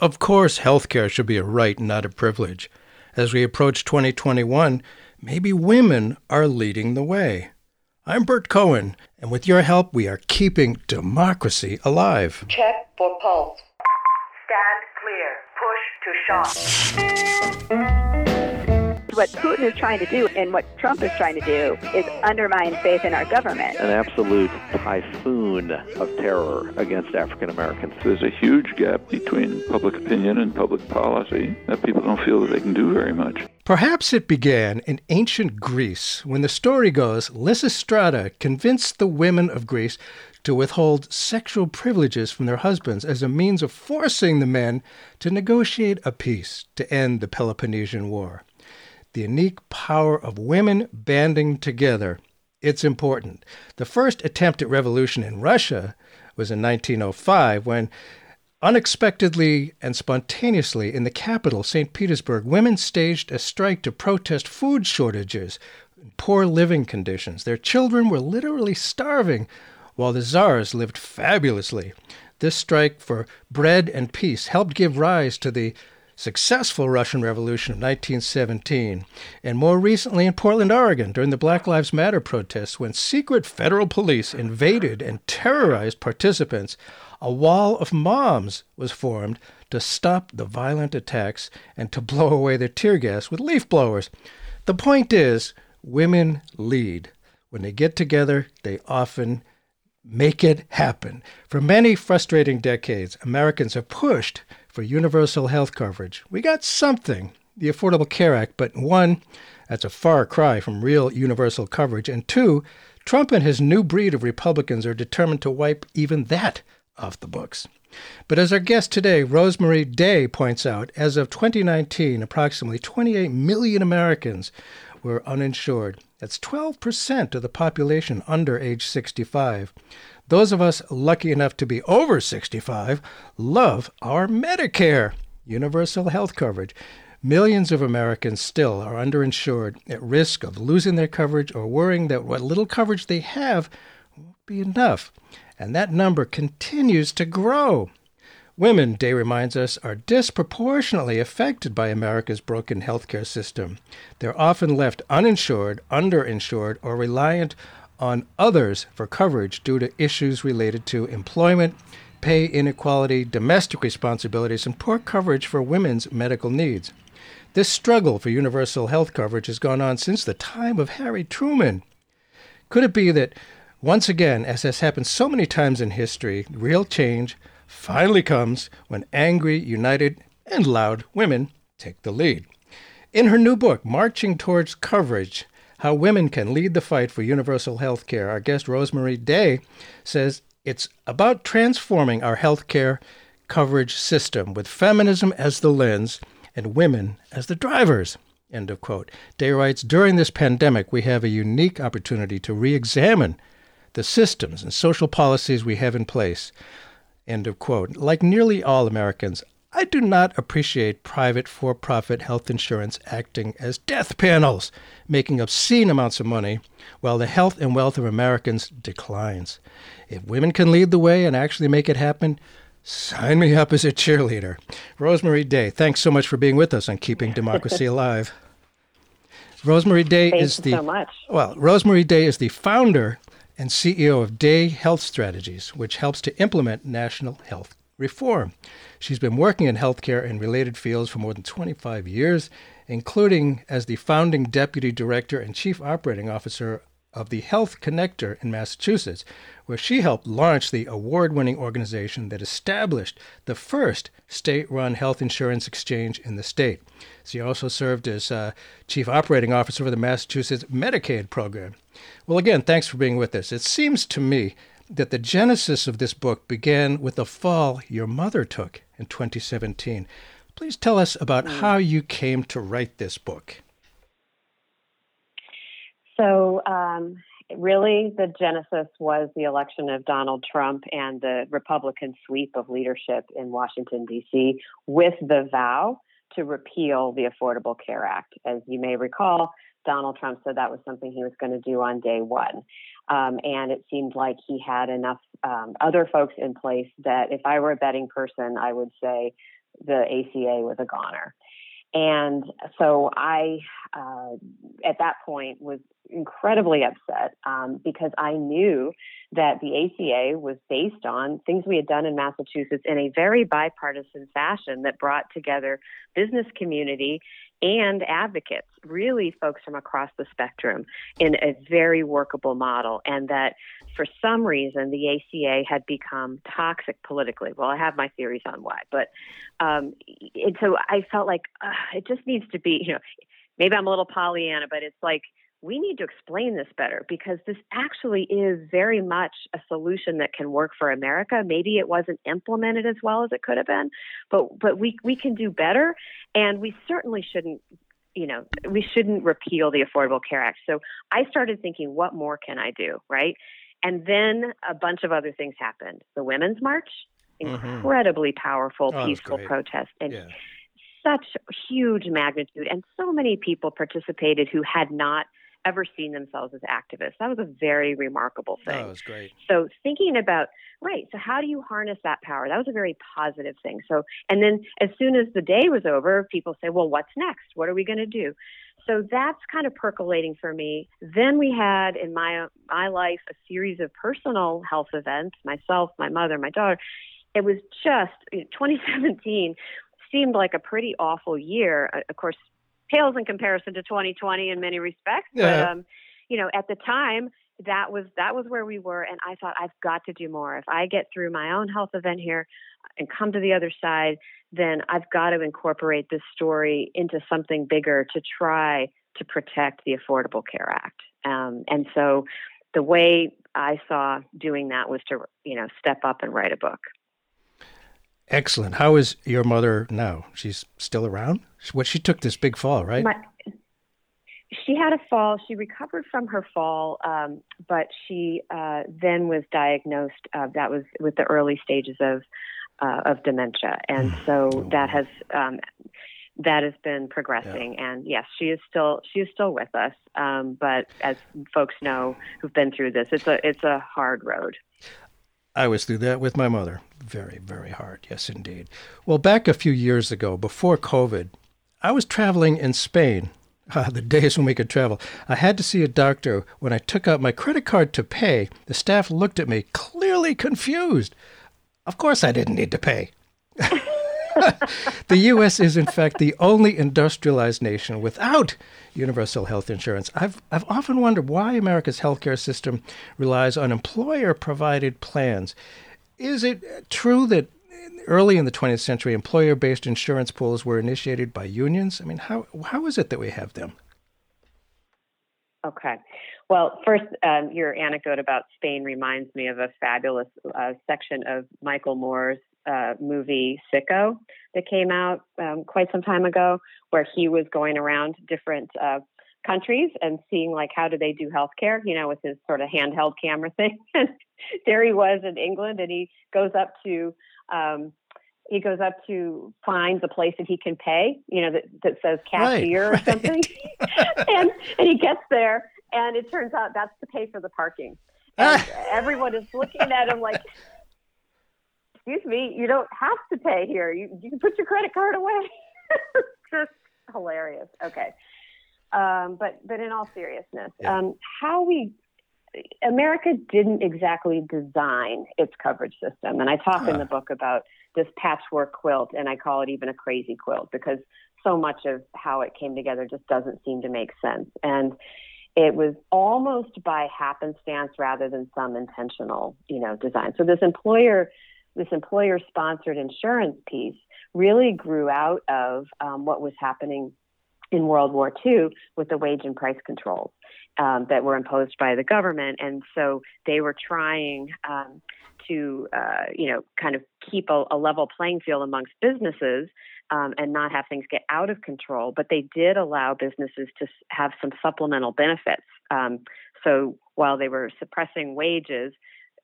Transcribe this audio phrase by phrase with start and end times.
[0.00, 2.70] Of course, healthcare should be a right, not a privilege.
[3.16, 4.80] As we approach 2021,
[5.20, 7.50] maybe women are leading the way.
[8.06, 12.44] I'm Burt Cohen, and with your help, we are keeping democracy alive.
[12.46, 13.60] Check for pulse.
[14.46, 15.34] Stand clear.
[15.58, 16.12] Push to
[18.14, 18.27] shot
[19.18, 22.76] what Putin is trying to do and what Trump is trying to do is undermine
[22.84, 23.76] faith in our government.
[23.80, 27.94] An absolute typhoon of terror against African Americans.
[28.04, 32.50] There's a huge gap between public opinion and public policy that people don't feel that
[32.50, 33.44] they can do very much.
[33.64, 39.66] Perhaps it began in ancient Greece when the story goes Lysistrata convinced the women of
[39.66, 39.98] Greece
[40.44, 44.80] to withhold sexual privileges from their husbands as a means of forcing the men
[45.18, 48.44] to negotiate a peace to end the Peloponnesian War
[49.12, 52.18] the unique power of women banding together.
[52.60, 53.44] It's important.
[53.76, 55.94] The first attempt at revolution in Russia
[56.36, 57.90] was in 1905 when
[58.60, 61.92] Unexpectedly and spontaneously in the capital, St.
[61.92, 65.60] Petersburg, women staged a strike to protest food shortages
[66.00, 67.44] and poor living conditions.
[67.44, 69.46] Their children were literally starving,
[69.94, 71.92] while the czars lived fabulously.
[72.40, 75.72] This strike for bread and peace helped give rise to the
[76.18, 79.04] successful Russian Revolution of 1917,
[79.44, 83.86] and more recently in Portland, Oregon, during the Black Lives Matter protests when secret federal
[83.86, 86.76] police invaded and terrorized participants,
[87.20, 89.38] a wall of moms was formed
[89.70, 94.10] to stop the violent attacks and to blow away their tear gas with leaf blowers.
[94.64, 97.12] The point is, women lead.
[97.50, 99.44] When they get together, they often
[100.04, 101.22] make it happen.
[101.46, 104.42] For many frustrating decades, Americans have pushed
[104.78, 106.22] for universal health coverage.
[106.30, 109.20] We got something, the Affordable Care Act, but one,
[109.68, 112.08] that's a far cry from real universal coverage.
[112.08, 112.62] And two,
[113.04, 116.62] Trump and his new breed of Republicans are determined to wipe even that
[116.96, 117.66] off the books.
[118.28, 123.82] But as our guest today, Rosemarie Day, points out, as of 2019, approximately 28 million
[123.82, 124.52] Americans
[125.02, 125.98] were uninsured.
[126.20, 129.74] That's 12% of the population under age 65.
[130.28, 133.00] Those of us lucky enough to be over 65
[133.38, 135.14] love our Medicare,
[135.46, 136.74] universal health coverage.
[137.22, 142.24] Millions of Americans still are underinsured, at risk of losing their coverage or worrying that
[142.24, 143.70] what little coverage they have
[144.16, 145.12] won't be enough.
[145.58, 147.90] And that number continues to grow.
[148.56, 153.78] Women, Day reminds us, are disproportionately affected by America's broken healthcare system.
[154.18, 157.54] They're often left uninsured, underinsured, or reliant
[158.00, 161.74] on others for coverage due to issues related to employment,
[162.20, 166.92] pay inequality, domestic responsibilities, and poor coverage for women's medical needs.
[167.54, 171.82] This struggle for universal health coverage has gone on since the time of Harry Truman.
[172.68, 173.34] Could it be that
[173.80, 177.36] once again, as has happened so many times in history, real change
[177.66, 182.44] finally comes when angry, united, and loud women take the lead?
[183.12, 185.46] In her new book, Marching Towards Coverage,
[185.78, 188.30] how women can lead the fight for universal health care.
[188.30, 189.60] Our guest, Rosemarie Day,
[190.04, 193.00] says it's about transforming our health care
[193.46, 196.20] coverage system with feminism as the lens
[196.54, 198.18] and women as the drivers.
[198.52, 199.10] End of quote.
[199.36, 203.38] Day writes During this pandemic, we have a unique opportunity to re examine
[203.92, 206.50] the systems and social policies we have in place.
[207.26, 207.96] End of quote.
[207.96, 209.44] Like nearly all Americans,
[209.78, 214.72] I do not appreciate private for profit health insurance acting as death panels,
[215.06, 216.58] making obscene amounts of money
[217.00, 219.60] while the health and wealth of Americans declines.
[220.08, 222.40] If women can lead the way and actually make it happen,
[222.82, 224.56] sign me up as a cheerleader.
[224.98, 228.32] Rosemarie Day, thanks so much for being with us on Keeping Democracy Alive.
[229.62, 233.20] Rosemarie Day Thank is the so well, Rosemarie Day is the founder
[233.56, 238.52] and CEO of Day Health Strategies, which helps to implement national health reform.
[238.98, 242.48] She's been working in healthcare and related fields for more than 25 years,
[242.86, 246.82] including as the founding deputy director and chief operating officer
[247.14, 249.24] of the Health Connector in Massachusetts,
[249.66, 255.20] where she helped launch the award winning organization that established the first state run health
[255.20, 256.80] insurance exchange in the state.
[257.24, 258.52] She also served as uh,
[258.86, 261.74] chief operating officer for the Massachusetts Medicaid program.
[262.26, 263.52] Well, again, thanks for being with us.
[263.52, 264.54] It seems to me
[264.90, 270.06] that the genesis of this book began with the fall your mother took in 2017.
[270.54, 271.60] Please tell us about mm.
[271.60, 273.62] how you came to write this book.
[276.18, 277.16] So, um,
[277.56, 283.26] really, the genesis was the election of Donald Trump and the Republican sweep of leadership
[283.36, 286.00] in Washington, D.C., with the vow
[286.34, 288.34] to repeal the Affordable Care Act.
[288.44, 289.52] As you may recall,
[289.88, 292.62] Donald Trump said that was something he was going to do on day one.
[293.08, 297.40] Um, and it seemed like he had enough um, other folks in place that if
[297.46, 299.32] I were a betting person, I would say
[299.82, 301.34] the ACA was a goner.
[301.94, 302.44] And
[302.78, 303.60] so I,
[303.96, 304.34] uh,
[304.84, 308.92] at that point, was incredibly upset um, because I knew
[309.32, 313.44] that the ACA was based on things we had done in Massachusetts in a very
[313.44, 315.80] bipartisan fashion that brought together
[316.14, 317.20] business community
[317.60, 320.86] and advocates, really folks from across the spectrum,
[321.18, 323.00] in a very workable model.
[323.04, 323.54] And that
[323.96, 327.52] for some reason the ACA had become toxic politically.
[327.56, 329.08] Well, I have my theories on why, but
[329.60, 329.94] um,
[330.34, 333.00] and so I felt like uh, it just needs to be, you know,
[333.58, 335.22] maybe I'm a little Pollyanna, but it's like
[335.60, 340.32] we need to explain this better because this actually is very much a solution that
[340.32, 341.42] can work for America.
[341.44, 343.90] Maybe it wasn't implemented as well as it could have been,
[344.30, 345.96] but but we we can do better,
[346.34, 347.60] and we certainly shouldn't.
[348.14, 350.58] You know, we shouldn't repeal the Affordable Care Act.
[350.66, 350.80] So
[351.12, 353.36] I started thinking, what more can I do, right?
[353.82, 356.02] And then a bunch of other things happened.
[356.16, 356.88] The Women's March,
[357.40, 357.66] mm-hmm.
[357.66, 358.48] incredibly mm-hmm.
[358.48, 360.26] powerful, oh, peaceful protest, and yeah.
[361.04, 361.26] such
[361.68, 365.26] huge magnitude, and so many people participated who had not
[365.68, 367.14] ever seen themselves as activists.
[367.20, 368.80] That was a very remarkable oh, thing.
[368.80, 369.30] that was great.
[369.48, 370.48] So thinking about
[370.80, 372.48] right, so how do you harness that power?
[372.48, 373.80] That was a very positive thing.
[373.88, 377.48] So and then as soon as the day was over, people say, "Well, what's next?
[377.54, 378.34] What are we going to do?"
[378.86, 380.88] So that's kind of percolating for me.
[381.02, 385.36] Then we had in my my life a series of personal health events.
[385.44, 386.78] Myself, my mother, my daughter.
[387.34, 389.54] It was just 2017
[390.10, 391.90] seemed like a pretty awful year.
[391.92, 392.36] Uh, of course,
[392.90, 395.28] pales in comparison to 2020 in many respects.
[395.32, 395.62] Yeah.
[395.62, 395.84] But um,
[396.28, 397.30] you know, at the time,
[397.66, 400.56] that was that was where we were, and I thought I've got to do more.
[400.56, 402.46] If I get through my own health event here
[402.98, 404.18] and come to the other side,
[404.52, 409.96] then I've got to incorporate this story into something bigger to try to protect the
[409.96, 411.00] Affordable Care Act.
[411.24, 412.24] Um, and so,
[412.74, 416.56] the way I saw doing that was to you know step up and write a
[416.56, 416.80] book.
[418.30, 418.76] Excellent.
[418.76, 420.26] How is your mother now?
[420.34, 421.40] She's still around?
[421.72, 423.04] What she took this big fall, right?
[423.04, 423.14] My,
[424.64, 425.38] she had a fall.
[425.46, 430.14] She recovered from her fall, um, but she uh, then was diagnosed.
[430.32, 432.22] Uh, that was with the early stages of
[432.80, 434.26] uh, of dementia, and hmm.
[434.26, 435.58] so oh, that has um,
[436.38, 437.74] that has been progressing.
[437.74, 437.92] Yeah.
[437.92, 439.92] And yes, she is still she is still with us.
[440.14, 441.16] Um, but as
[441.52, 444.56] folks know who've been through this, it's a it's a hard road.
[445.58, 446.82] I was through that with my mother.
[447.04, 448.06] Very, very hard.
[448.08, 448.70] Yes, indeed.
[449.04, 451.30] Well, back a few years ago, before COVID,
[451.82, 453.30] I was traveling in Spain.
[453.74, 455.00] Uh, the days when we could travel.
[455.28, 456.46] I had to see a doctor.
[456.60, 460.36] When I took out my credit card to pay, the staff looked at me, clearly
[460.36, 461.16] confused.
[461.86, 463.10] Of course, I didn't need to pay.
[465.08, 465.60] the U.S.
[465.60, 468.56] is, in fact, the only industrialized nation without
[468.94, 470.10] universal health insurance.
[470.14, 472.82] I've, I've often wondered why America's healthcare system
[473.16, 475.54] relies on employer provided plans.
[476.18, 477.48] Is it true that
[478.06, 482.00] early in the 20th century, employer based insurance pools were initiated by unions?
[482.00, 483.72] I mean, how, how is it that we have them?
[485.66, 485.96] Okay.
[486.48, 491.44] Well, first, um, your anecdote about Spain reminds me of a fabulous uh, section of
[491.62, 494.16] Michael Moore's uh, movie Sicko
[494.54, 496.58] that came out um, quite some time ago,
[496.90, 499.00] where he was going around different uh,
[499.46, 502.68] countries and seeing like how do they do healthcare, you know, with his sort of
[502.68, 503.78] handheld camera thing.
[503.94, 504.08] and
[504.66, 507.14] there he was in England, and he goes up to
[507.52, 507.92] um,
[508.50, 511.94] he goes up to find the place that he can pay, you know, that, that
[512.00, 513.42] says cashier right, or something.
[514.28, 517.96] and and he gets there and it turns out that's to pay for the parking.
[518.36, 520.40] And everyone is looking at him like
[522.08, 523.92] excuse me, you don't have to pay here.
[523.92, 525.50] You, you can put your credit card away.
[526.50, 526.70] Just
[527.12, 527.68] hilarious.
[527.84, 528.14] Okay.
[528.92, 530.96] Um, but, but in all seriousness, yeah.
[530.96, 531.92] um, how we,
[532.86, 536.40] America didn't exactly design its coverage system.
[536.40, 536.92] And I talk huh.
[536.92, 537.62] in the book about
[537.94, 540.98] this patchwork quilt, and I call it even a crazy quilt because
[541.44, 544.48] so much of how it came together just doesn't seem to make sense.
[544.62, 544.92] And
[545.56, 550.32] it was almost by happenstance rather than some intentional, you know, design.
[550.38, 551.30] So this employer
[551.78, 553.96] this employer sponsored insurance piece
[554.34, 557.12] really grew out of um, what was happening
[557.70, 560.32] in World War II with the wage and price controls
[560.78, 562.58] um, that were imposed by the government.
[562.60, 565.02] And so they were trying um,
[565.48, 569.68] to, uh, you know, kind of keep a, a level playing field amongst businesses
[570.10, 572.12] um, and not have things get out of control.
[572.14, 575.62] But they did allow businesses to have some supplemental benefits.
[575.90, 576.20] Um,
[576.64, 578.94] so while they were suppressing wages,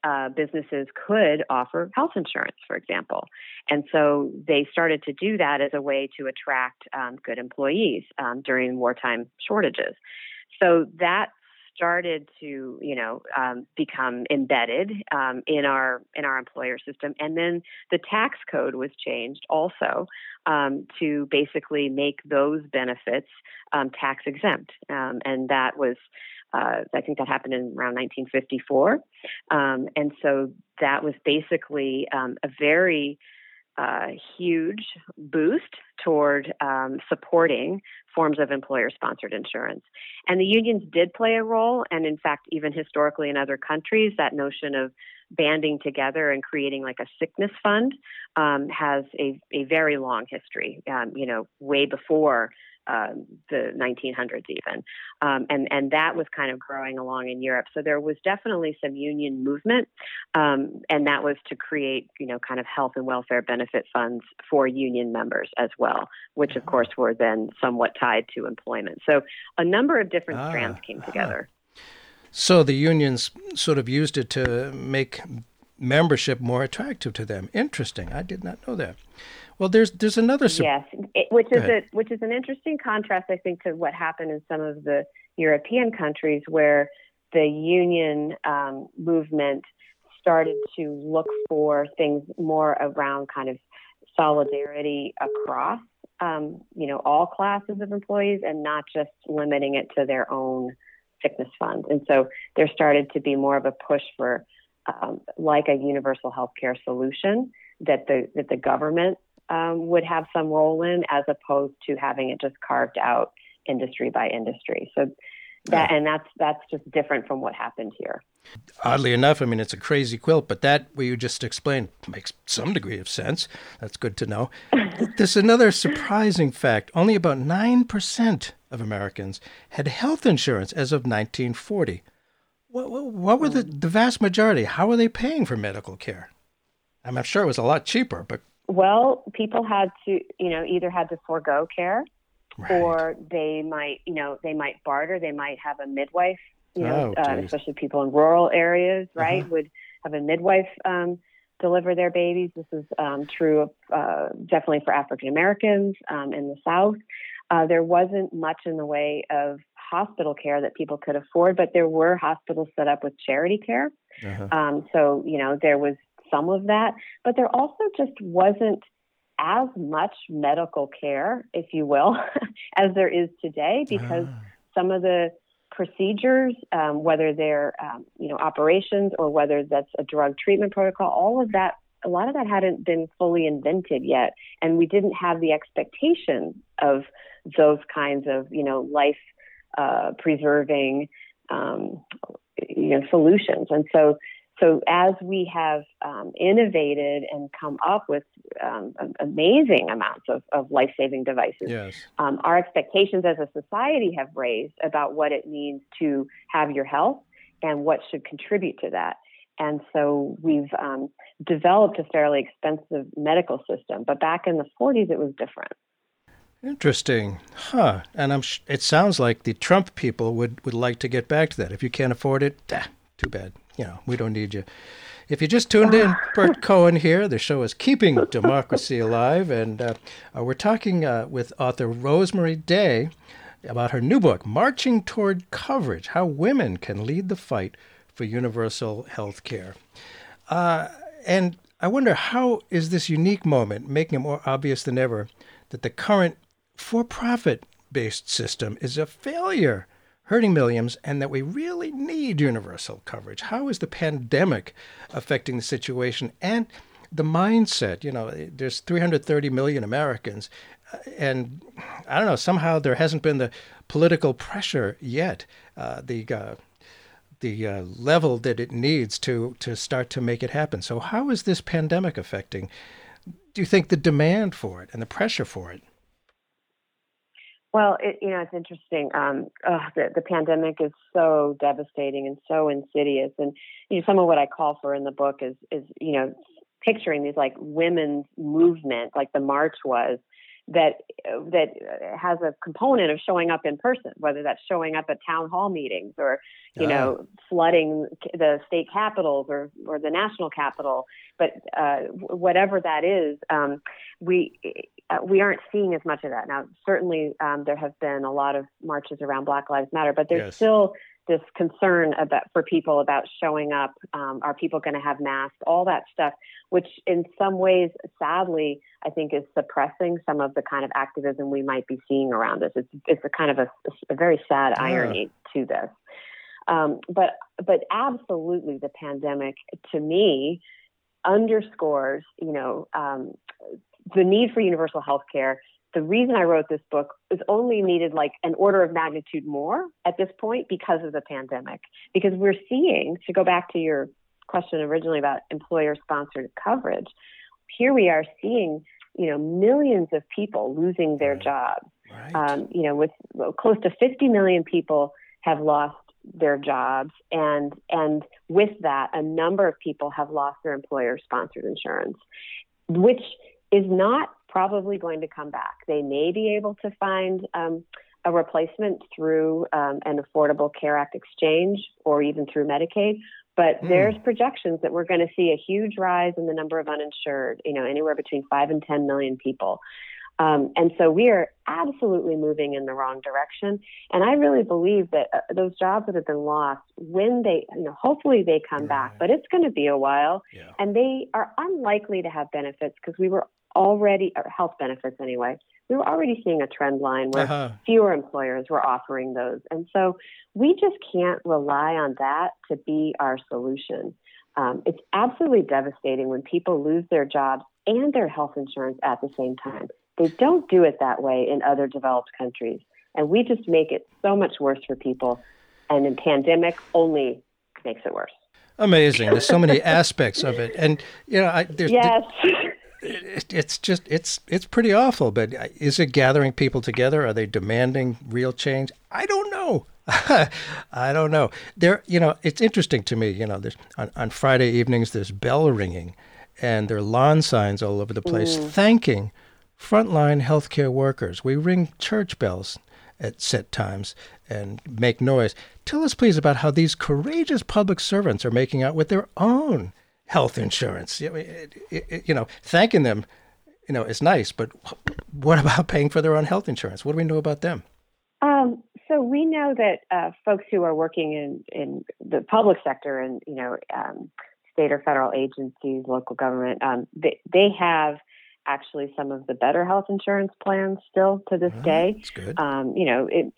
[0.05, 3.27] uh, businesses could offer health insurance, for example.
[3.69, 8.05] And so they started to do that as a way to attract um, good employees
[8.19, 9.95] um, during wartime shortages.
[10.63, 11.31] So that
[11.75, 17.37] started to, you know, um, become embedded um, in our in our employer system, and
[17.37, 20.07] then the tax code was changed also
[20.47, 23.29] um, to basically make those benefits
[23.73, 25.97] um, tax exempt, um, and that was.
[26.55, 29.01] Uh, I think that happened in around 1954,
[29.51, 33.19] um, and so that was basically a very
[33.77, 34.09] uh,
[34.39, 34.85] huge
[35.19, 37.81] boost toward um, supporting
[38.15, 39.83] forms of employer sponsored insurance.
[40.29, 44.13] And the unions did play a role, and in fact, even historically in other countries,
[44.17, 44.93] that notion of
[45.31, 47.95] banding together and creating like a sickness fund
[48.37, 52.51] um, has a, a very long history, um, you know, way before
[52.87, 54.83] um, the 1900s even,
[55.23, 57.67] um, and and that was kind of growing along in Europe.
[57.75, 59.88] So there was definitely some union movement,
[60.35, 64.25] um, and that was to create you know kind of health and welfare benefit funds
[64.49, 68.99] for union members as well, which of course were then somewhat tied to employment.
[69.09, 69.23] So
[69.59, 71.49] a number of different ah, strands came together.
[71.49, 71.81] Ah.
[72.31, 75.21] So the unions sort of used it to make
[75.79, 77.49] membership more attractive to them.
[77.53, 78.12] Interesting.
[78.12, 78.97] I did not know that.
[79.59, 80.47] Well, there's there's another.
[80.47, 80.85] yes,
[81.15, 84.43] it, which is a, which is an interesting contrast, I think, to what happened in
[84.51, 85.05] some of the
[85.37, 86.89] European countries where
[87.33, 89.65] the union um, movement
[90.21, 93.59] started to look for things more around kind of
[94.17, 95.81] solidarity across,
[96.21, 100.71] um, you know, all classes of employees, and not just limiting it to their own
[101.23, 101.85] sickness fund.
[101.89, 104.45] And so there started to be more of a push for
[104.87, 110.27] um, like a universal health care solution that the that the government um, would have
[110.33, 113.33] some role in, as opposed to having it just carved out
[113.67, 114.91] industry by industry.
[114.95, 115.11] So
[115.67, 118.23] that and that's that's just different from what happened here.
[118.85, 122.35] Oddly enough, I mean it's a crazy quilt, but that what you just explained makes
[122.45, 123.49] some degree of sense.
[123.81, 124.51] That's good to know.
[125.17, 131.07] There's another surprising fact: only about nine percent of Americans had health insurance as of
[131.07, 132.03] 1940.
[132.69, 134.65] What, what, were the, the vast majority?
[134.65, 136.31] How were they paying for medical care?
[137.05, 140.90] I'm sure it was a lot cheaper, but well, people had to, you know, either
[140.90, 142.04] had to forego care,
[142.56, 142.71] right.
[142.71, 145.18] or they might, you know, they might barter.
[145.18, 146.40] They might have a midwife,
[146.75, 149.25] you know, oh, uh, especially people in rural areas, uh-huh.
[149.25, 149.50] right, uh-huh.
[149.50, 149.71] would
[150.04, 151.18] have a midwife um,
[151.61, 152.50] deliver their babies.
[152.56, 156.97] This is um, true of, uh, definitely for African Americans um, in the South.
[157.50, 161.71] Uh, there wasn't much in the way of hospital care that people could afford, but
[161.73, 163.92] there were hospitals set up with charity care.
[164.26, 164.49] Uh-huh.
[164.50, 165.94] Um, so, you know, there was
[166.35, 168.83] some of that, but there also just wasn't
[169.38, 172.17] as much medical care, if you will,
[172.76, 174.41] as there is today because ah.
[174.75, 175.31] some of the
[175.71, 181.09] procedures, um, whether they're um, you know operations or whether that's a drug treatment protocol,
[181.09, 181.75] all of that,
[182.05, 186.62] a lot of that hadn't been fully invented yet, and we didn't have the expectation
[186.81, 187.03] of
[187.57, 189.19] those kinds of you know life
[189.76, 191.09] uh, preserving
[191.50, 192.05] um,
[192.69, 194.17] you know solutions, and so
[194.61, 198.23] so as we have um, innovated and come up with
[198.63, 201.95] um, amazing amounts of, of life-saving devices, yes.
[202.19, 206.85] um, our expectations as a society have raised about what it means to have your
[206.85, 207.19] health
[207.63, 209.17] and what should contribute to that.
[209.59, 211.09] And so we've um,
[211.45, 215.73] developed a fairly expensive medical system, but back in the 40s it was different.
[216.63, 218.03] Interesting, huh?
[218.15, 218.41] And I'm.
[218.41, 221.73] Sh- it sounds like the Trump people would, would like to get back to that.
[221.73, 224.64] If you can't afford it, ah, too bad you know, we don't need you.
[225.28, 227.28] If you just tuned in, Burt Cohen here.
[227.28, 229.95] The show is Keeping Democracy Alive, and uh,
[230.37, 233.09] uh, we're talking uh, with author Rosemarie Day
[233.66, 237.75] about her new book, Marching Toward Coverage How Women Can Lead the Fight
[238.14, 239.75] for Universal Health Care.
[240.50, 240.88] Uh,
[241.26, 245.28] and I wonder how is this unique moment making it more obvious than ever
[245.71, 246.37] that the current
[246.76, 249.87] for profit based system is a failure
[250.25, 253.43] hurting millions and that we really need universal coverage.
[253.43, 254.75] How is the pandemic
[255.11, 256.66] affecting the situation and
[257.12, 258.04] the mindset?
[258.04, 260.49] You know, there's 330 million Americans,
[260.93, 261.62] uh, and
[262.09, 263.50] I don't know, somehow there hasn't been the
[263.88, 265.45] political pressure yet,
[265.76, 266.54] uh, the uh,
[267.40, 270.81] the uh, level that it needs to to start to make it happen.
[270.81, 272.71] So, how is this pandemic affecting?
[273.52, 275.83] Do you think the demand for it and the pressure for it?
[277.75, 279.11] Well, it, you know, it's interesting.
[279.14, 279.49] Um,
[279.97, 283.52] the, the pandemic is so devastating and so insidious, and
[283.90, 286.33] you know, some of what I call for in the book is, is you know,
[286.83, 290.21] picturing these like women's movement, like the march was,
[290.69, 291.71] that that
[292.16, 295.69] has a component of showing up in person, whether that's showing up at town hall
[295.69, 296.38] meetings or
[296.76, 297.25] you know ah.
[297.50, 301.07] flooding the state capitals or or the national capital.
[301.38, 303.83] But uh, whatever that is, um,
[304.21, 304.52] we
[305.11, 306.65] uh, we aren't seeing as much of that now.
[306.87, 310.47] Certainly, um, there have been a lot of marches around Black Lives Matter, but there's
[310.49, 310.57] yes.
[310.57, 310.95] still
[311.27, 313.93] this concern about for people about showing up.
[314.13, 315.57] Um, are people going to have masks?
[315.67, 316.33] All that stuff,
[316.71, 321.51] which in some ways, sadly, I think is suppressing some of the kind of activism
[321.51, 322.73] we might be seeing around us.
[322.75, 323.69] It's it's a kind of a,
[324.11, 325.91] a very sad irony to this.
[326.67, 329.57] Um, but but absolutely, the pandemic
[329.93, 330.63] to me
[331.25, 333.33] underscores, you know, um,
[334.15, 335.61] the need for universal health care
[335.95, 339.87] the reason I wrote this book is only needed like an order of magnitude more
[340.05, 341.81] at this point because of the pandemic.
[342.13, 344.09] Because we're seeing, to go back to your
[344.49, 347.07] question originally about employer sponsored coverage,
[347.79, 348.85] here we are seeing,
[349.17, 351.87] you know, millions of people losing their jobs.
[352.13, 352.35] Right.
[352.35, 353.11] Um, you know, with
[353.59, 355.97] close to 50 million people have lost
[356.33, 361.65] their jobs and and with that a number of people have lost their employer sponsored
[361.65, 362.17] insurance
[362.89, 363.21] which
[363.75, 365.78] is not probably going to come back.
[365.88, 367.85] They may be able to find um,
[368.25, 373.19] a replacement through um, an Affordable Care Act exchange or even through Medicaid.
[373.57, 373.88] But mm.
[373.88, 377.62] there's projections that we're going to see a huge rise in the number of uninsured,
[377.64, 379.81] you know, anywhere between 5 and 10 million people.
[380.38, 383.78] Um, and so we are absolutely moving in the wrong direction.
[384.12, 387.85] And I really believe that uh, those jobs that have been lost, when they, you
[387.85, 388.88] know, hopefully they come right.
[388.88, 390.43] back, but it's going to be a while.
[390.52, 390.71] Yeah.
[390.78, 395.57] And they are unlikely to have benefits because we were already, or health benefits anyway,
[395.88, 397.71] we were already seeing a trend line where uh-huh.
[397.85, 399.61] fewer employers were offering those.
[399.71, 400.16] And so
[400.54, 404.14] we just can't rely on that to be our solution.
[404.57, 409.28] Um, it's absolutely devastating when people lose their jobs and their health insurance at the
[409.37, 409.88] same time.
[410.16, 412.81] They don't do it that way in other developed countries.
[413.16, 415.40] And we just make it so much worse for people.
[415.90, 417.43] And in pandemic only
[417.85, 418.33] makes it worse.
[418.78, 419.31] Amazing.
[419.31, 420.75] There's so many aspects of it.
[420.76, 422.23] And, you know, I, there's, yes
[423.05, 425.31] it, it's just it's it's pretty awful.
[425.31, 427.27] But is it gathering people together?
[427.27, 428.91] Are they demanding real change?
[429.11, 429.87] I don't know.
[430.07, 431.51] I don't know.
[431.77, 433.31] There, you know, it's interesting to me.
[433.31, 436.15] You know, there's on, on Friday evenings there's bell ringing,
[436.61, 438.69] and there are lawn signs all over the place mm.
[438.69, 439.33] thanking
[439.81, 441.45] frontline healthcare workers.
[441.45, 442.79] We ring church bells
[443.21, 444.15] at set times
[444.49, 445.55] and make noise.
[445.85, 449.93] Tell us, please, about how these courageous public servants are making out with their own
[450.27, 451.21] health insurance.
[451.21, 453.25] it, it, you know, thanking them,
[453.89, 454.71] you know, is nice, but
[455.33, 457.05] what about paying for their own health insurance?
[457.05, 457.83] What do we know about them?
[458.43, 463.19] Um, so we know that uh, folks who are working in, in the public sector
[463.19, 464.31] and you know um,
[464.73, 468.17] state or federal agencies, local government, um, they, they have
[468.67, 472.15] actually some of the better health insurance plans still to this day.
[472.17, 472.59] That's good.
[472.59, 473.53] Um, you know, it,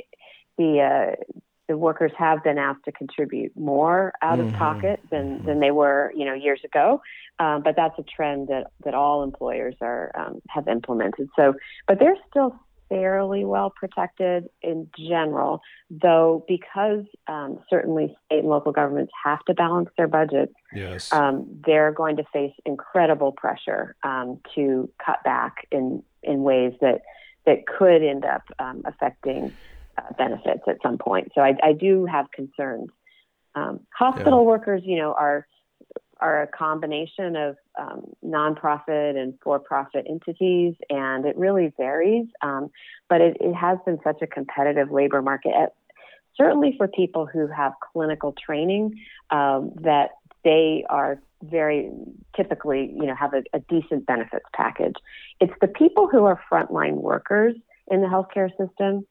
[0.59, 4.59] the uh, the workers have been asked to contribute more out of mm-hmm.
[4.59, 7.01] pocket than, than they were, you know, years ago.
[7.39, 11.29] Um, but that's a trend that, that all employers are um, have implemented.
[11.37, 11.55] So,
[11.87, 18.73] but they're still fairly well protected in general, though because um, certainly state and local
[18.73, 20.55] governments have to balance their budgets.
[20.73, 26.73] Yes, um, they're going to face incredible pressure um, to cut back in in ways
[26.81, 27.03] that
[27.45, 29.53] that could end up um, affecting
[29.99, 31.33] uh, benefits at some point.
[31.35, 32.89] So I, I do have concerns.
[33.55, 34.47] Um, hospital yeah.
[34.47, 35.47] workers, you know, are
[36.19, 42.27] are a combination of um, nonprofit and for-profit entities, and it really varies.
[42.41, 42.71] Um,
[43.09, 45.75] but it, it, has been such a competitive labor market, at,
[46.35, 48.99] certainly for people who have clinical training,
[49.31, 51.91] um, that they are very
[52.35, 54.95] typically, you know, have a, a decent benefits package.
[55.41, 57.55] It's the people who are frontline workers
[57.89, 59.07] in the healthcare system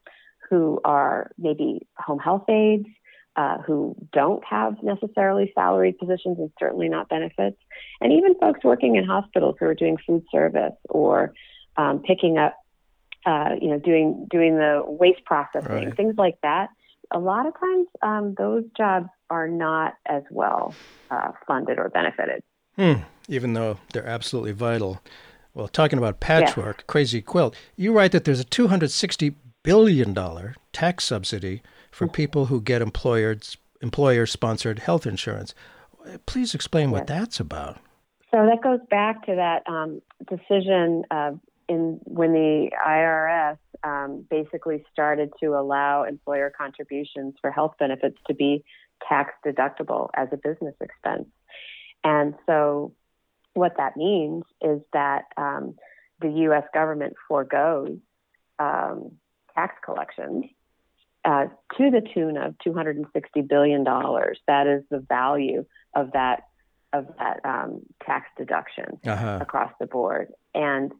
[0.48, 2.88] who are maybe home health aides,
[3.36, 7.58] uh, who don't have necessarily salaried positions and certainly not benefits,
[8.00, 11.34] and even folks working in hospitals who are doing food service or
[11.76, 12.56] um, picking up,
[13.26, 15.96] uh, you know, doing doing the waste processing, right.
[15.96, 16.68] things like that.
[17.12, 20.74] A lot of times, um, those jobs are not as well
[21.10, 22.42] uh, funded or benefited.
[22.76, 23.02] Hmm.
[23.28, 25.00] Even though they're absolutely vital.
[25.54, 26.84] Well, talking about patchwork, yes.
[26.86, 29.34] crazy quilt, you write that there's a 260
[29.66, 35.54] billion dollar tax subsidy for people who get employers employer sponsored health insurance.
[36.24, 37.78] Please explain what that's about.
[38.30, 41.32] So that goes back to that um, decision uh,
[41.68, 48.34] in when the IRS um, basically started to allow employer contributions for health benefits to
[48.34, 48.64] be
[49.08, 51.26] tax deductible as a business expense.
[52.04, 52.92] And so
[53.54, 55.74] what that means is that um,
[56.20, 56.64] the U.S.
[56.72, 57.98] government foregoes
[58.58, 59.12] um,
[59.56, 60.44] tax collections
[61.24, 64.38] uh, to the tune of 260 billion dollars.
[64.46, 65.64] That is the value
[65.94, 66.42] of that
[66.92, 69.38] of that um, tax deduction uh-huh.
[69.42, 70.92] across the board, and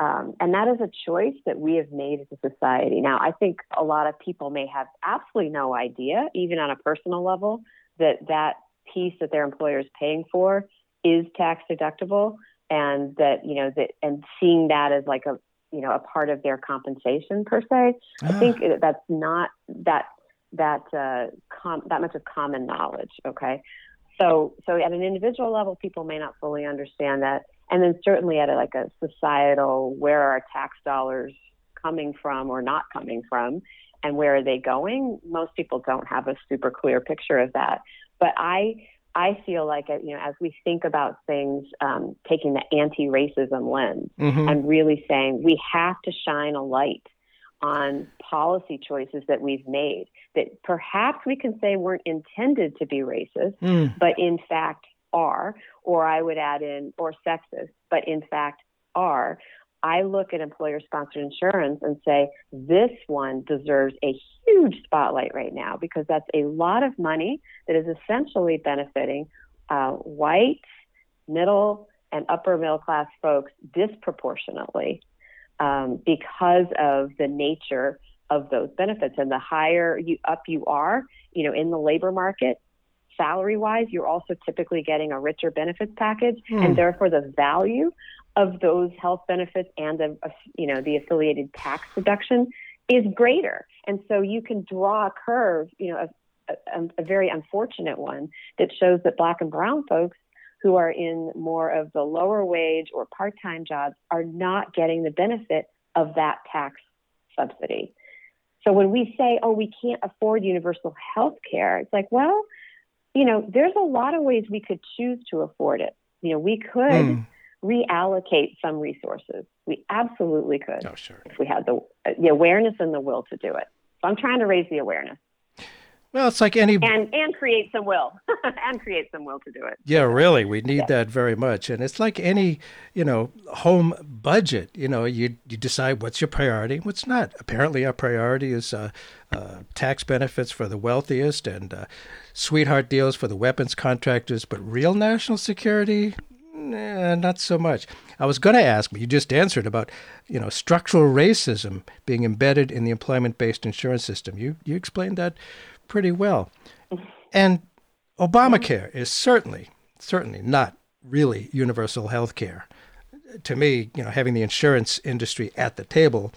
[0.00, 3.00] Um, and that is a choice that we have made as a society.
[3.00, 6.76] Now, I think a lot of people may have absolutely no idea, even on a
[6.76, 7.62] personal level,
[7.98, 8.54] that that
[8.94, 10.66] piece that their employer is paying for
[11.02, 12.36] is tax deductible,
[12.70, 15.38] and that you know that and seeing that as like a
[15.72, 17.94] you know a part of their compensation per se.
[18.22, 18.76] I think Ah.
[18.80, 20.06] that's not that
[20.52, 23.12] that uh, com- that much of common knowledge.
[23.26, 23.62] Okay,
[24.20, 28.38] so so at an individual level, people may not fully understand that, and then certainly
[28.38, 31.32] at a, like a societal, where are tax dollars
[31.82, 33.60] coming from or not coming from,
[34.02, 35.20] and where are they going?
[35.24, 37.80] Most people don't have a super clear picture of that.
[38.18, 38.74] But I
[39.14, 43.70] I feel like uh, you know as we think about things, um, taking the anti-racism
[43.72, 44.50] lens Mhm.
[44.50, 47.02] and really saying we have to shine a light
[47.60, 52.98] on policy choices that we've made that perhaps we can say weren't intended to be
[52.98, 53.98] racist, Mm.
[53.98, 58.62] but in fact are, or I would add in, or sexist, but in fact
[58.94, 59.38] are.
[59.82, 64.14] I look at employer sponsored insurance and say, this one deserves a
[64.46, 69.28] huge spotlight right now because that's a lot of money that is essentially benefiting
[69.68, 70.60] uh, white,
[71.28, 75.02] middle, and upper middle class folks disproportionately
[75.60, 79.14] um, because of the nature of those benefits.
[79.18, 82.60] And the higher you up you are, you know, in the labor market,
[83.16, 86.62] salary wise, you're also typically getting a richer benefits package, Hmm.
[86.62, 87.92] and therefore the value
[88.38, 92.46] of those health benefits and the uh, you know the affiliated tax deduction
[92.88, 93.66] is greater.
[93.86, 96.08] And so you can draw a curve, you know,
[96.48, 100.16] a, a, a very unfortunate one that shows that black and brown folks
[100.62, 105.02] who are in more of the lower wage or part time jobs are not getting
[105.02, 106.76] the benefit of that tax
[107.38, 107.92] subsidy.
[108.66, 112.42] So when we say, oh, we can't afford universal health care, it's like, well,
[113.14, 115.94] you know, there's a lot of ways we could choose to afford it.
[116.22, 117.26] You know, we could Mm.
[117.64, 119.44] Reallocate some resources.
[119.66, 121.22] We absolutely could Oh, sure.
[121.26, 121.80] if we had the,
[122.20, 123.64] the awareness and the will to do it.
[124.00, 125.18] So I'm trying to raise the awareness
[126.12, 126.74] Well, it's like any.
[126.76, 128.12] and and create some will
[128.44, 129.76] and create some will to do it.
[129.84, 130.86] Yeah, really, we need Yeah.
[130.86, 132.60] that very much, and it's like any,
[132.94, 134.70] you know, home budget.
[134.74, 137.34] You know, you you decide what's your priority, what's not.
[137.40, 138.90] Apparently, our priority is uh,
[139.32, 141.84] uh, tax benefits for the wealthiest and uh,
[142.32, 146.14] sweetheart deals for the weapons contractors, but real national security,
[146.58, 147.86] nah, not so much.
[148.18, 149.90] I was going to ask, but you just answered about,
[150.26, 154.38] you know, structural racism being embedded in the employment-based insurance system.
[154.38, 155.34] You you explained that
[155.86, 156.50] pretty well,
[157.32, 157.62] and
[158.18, 162.66] Obamacare is certainly, certainly not really universal health care.
[163.44, 166.32] To me, you know, having the insurance industry at the table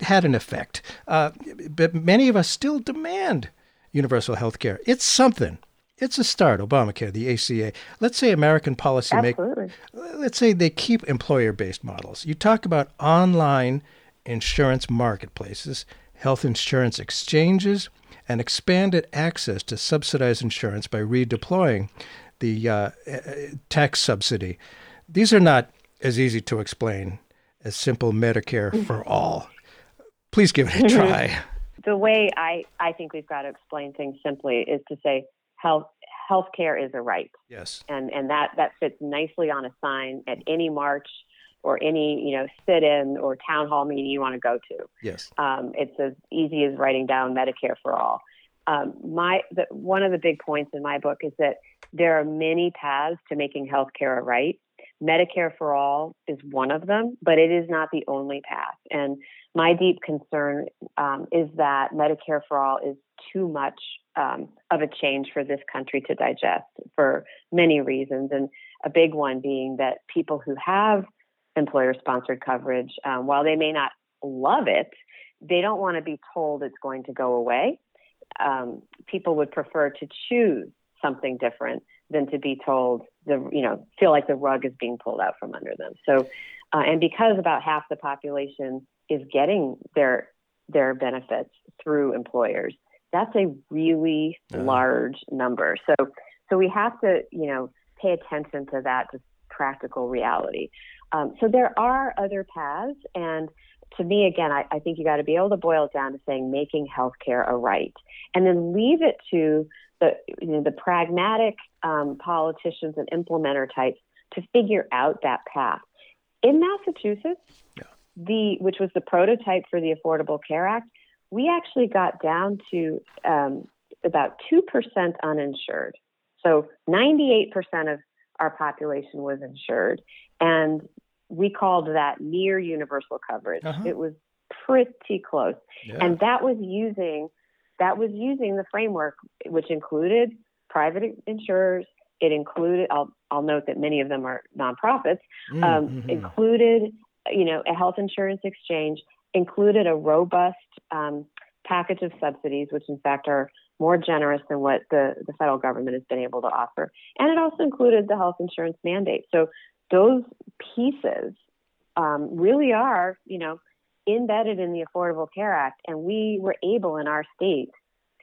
[0.00, 0.82] had an effect.
[1.06, 1.30] Uh,
[1.70, 3.50] but many of us still demand
[3.92, 4.80] universal health care.
[4.86, 5.58] It's something.
[6.00, 7.72] It's a start, Obamacare, the ACA.
[7.98, 10.18] Let's say American policymakers, Absolutely.
[10.20, 12.24] let's say they keep employer based models.
[12.24, 13.82] You talk about online
[14.24, 15.84] insurance marketplaces,
[16.14, 17.88] health insurance exchanges,
[18.28, 21.88] and expanded access to subsidized insurance by redeploying
[22.40, 23.20] the uh, uh,
[23.68, 24.58] tax subsidy.
[25.08, 27.18] These are not as easy to explain
[27.64, 29.48] as simple Medicare for all.
[30.30, 31.38] Please give it a try.
[31.84, 35.24] The way I, I think we've got to explain things simply is to say
[35.60, 35.86] health
[36.30, 37.30] healthcare is a right.
[37.48, 37.82] yes.
[37.88, 41.08] and and that that fits nicely on a sign at any march
[41.62, 44.84] or any you know sit-in or town hall meeting you want to go to.
[45.02, 45.30] Yes.
[45.38, 48.20] Um, it's as easy as writing down Medicare for all.
[48.66, 51.56] Um, my the, one of the big points in my book is that
[51.92, 54.58] there are many paths to making healthcare a right.
[55.02, 58.76] Medicare for all is one of them, but it is not the only path.
[58.90, 59.18] And
[59.54, 62.96] my deep concern um, is that Medicare for all is
[63.32, 63.80] too much
[64.16, 66.64] um, of a change for this country to digest
[66.96, 68.48] for many reasons, and
[68.84, 71.04] a big one being that people who have
[71.54, 74.88] employer-sponsored coverage, um, while they may not love it,
[75.40, 77.78] they don't want to be told it's going to go away.
[78.44, 80.68] Um, people would prefer to choose
[81.00, 84.98] something different than to be told the you know feel like the rug is being
[85.02, 85.92] pulled out from under them.
[86.06, 86.28] So,
[86.72, 90.28] uh, and because about half the population is getting their
[90.68, 91.50] their benefits
[91.82, 92.74] through employers,
[93.12, 94.64] that's a really Uh-huh.
[94.64, 95.76] large number.
[95.86, 95.94] So,
[96.50, 100.68] so we have to you know pay attention to that just practical reality.
[101.12, 103.48] Um, so there are other paths, and
[103.98, 106.12] to me, again, I, I think you got to be able to boil it down
[106.12, 107.92] to saying making healthcare a right,
[108.34, 109.68] and then leave it to
[110.00, 113.98] the you know, the pragmatic um, politicians and implementer types
[114.34, 115.80] to figure out that path.
[116.42, 117.40] In Massachusetts,
[117.76, 117.84] Yeah.
[118.16, 120.88] the which was the prototype for the Affordable Care Act,
[121.30, 123.64] we actually got down to um,
[124.04, 125.96] about two percent uninsured.
[126.44, 127.98] So ninety eight percent of
[128.38, 130.00] our population was insured,
[130.40, 130.88] and
[131.28, 133.64] we called that near universal coverage.
[133.64, 133.82] Uh-huh.
[133.86, 134.12] It was
[134.66, 135.98] pretty close, Yeah.
[136.04, 137.28] and that was using
[137.78, 139.14] that was using the framework,
[139.46, 140.32] which included
[140.68, 141.86] private insurers.
[142.20, 142.88] It included.
[142.90, 145.20] I'll I'll note that many of them are nonprofits.
[145.52, 146.08] Mm, Um, mhm.
[146.08, 146.92] Included,
[147.30, 149.00] you know, a health insurance exchange.
[149.34, 150.56] Included a robust
[150.90, 151.26] um,
[151.66, 155.94] package of subsidies, which in fact are more generous than what the, the federal government
[155.94, 156.90] has been able to offer.
[157.18, 159.26] And it also included the health insurance mandate.
[159.30, 159.48] So
[159.90, 160.22] those
[160.74, 161.34] pieces
[161.96, 163.60] um, really are, you know,
[164.08, 165.80] embedded in the Affordable Care Act.
[165.86, 167.70] And we were able in our state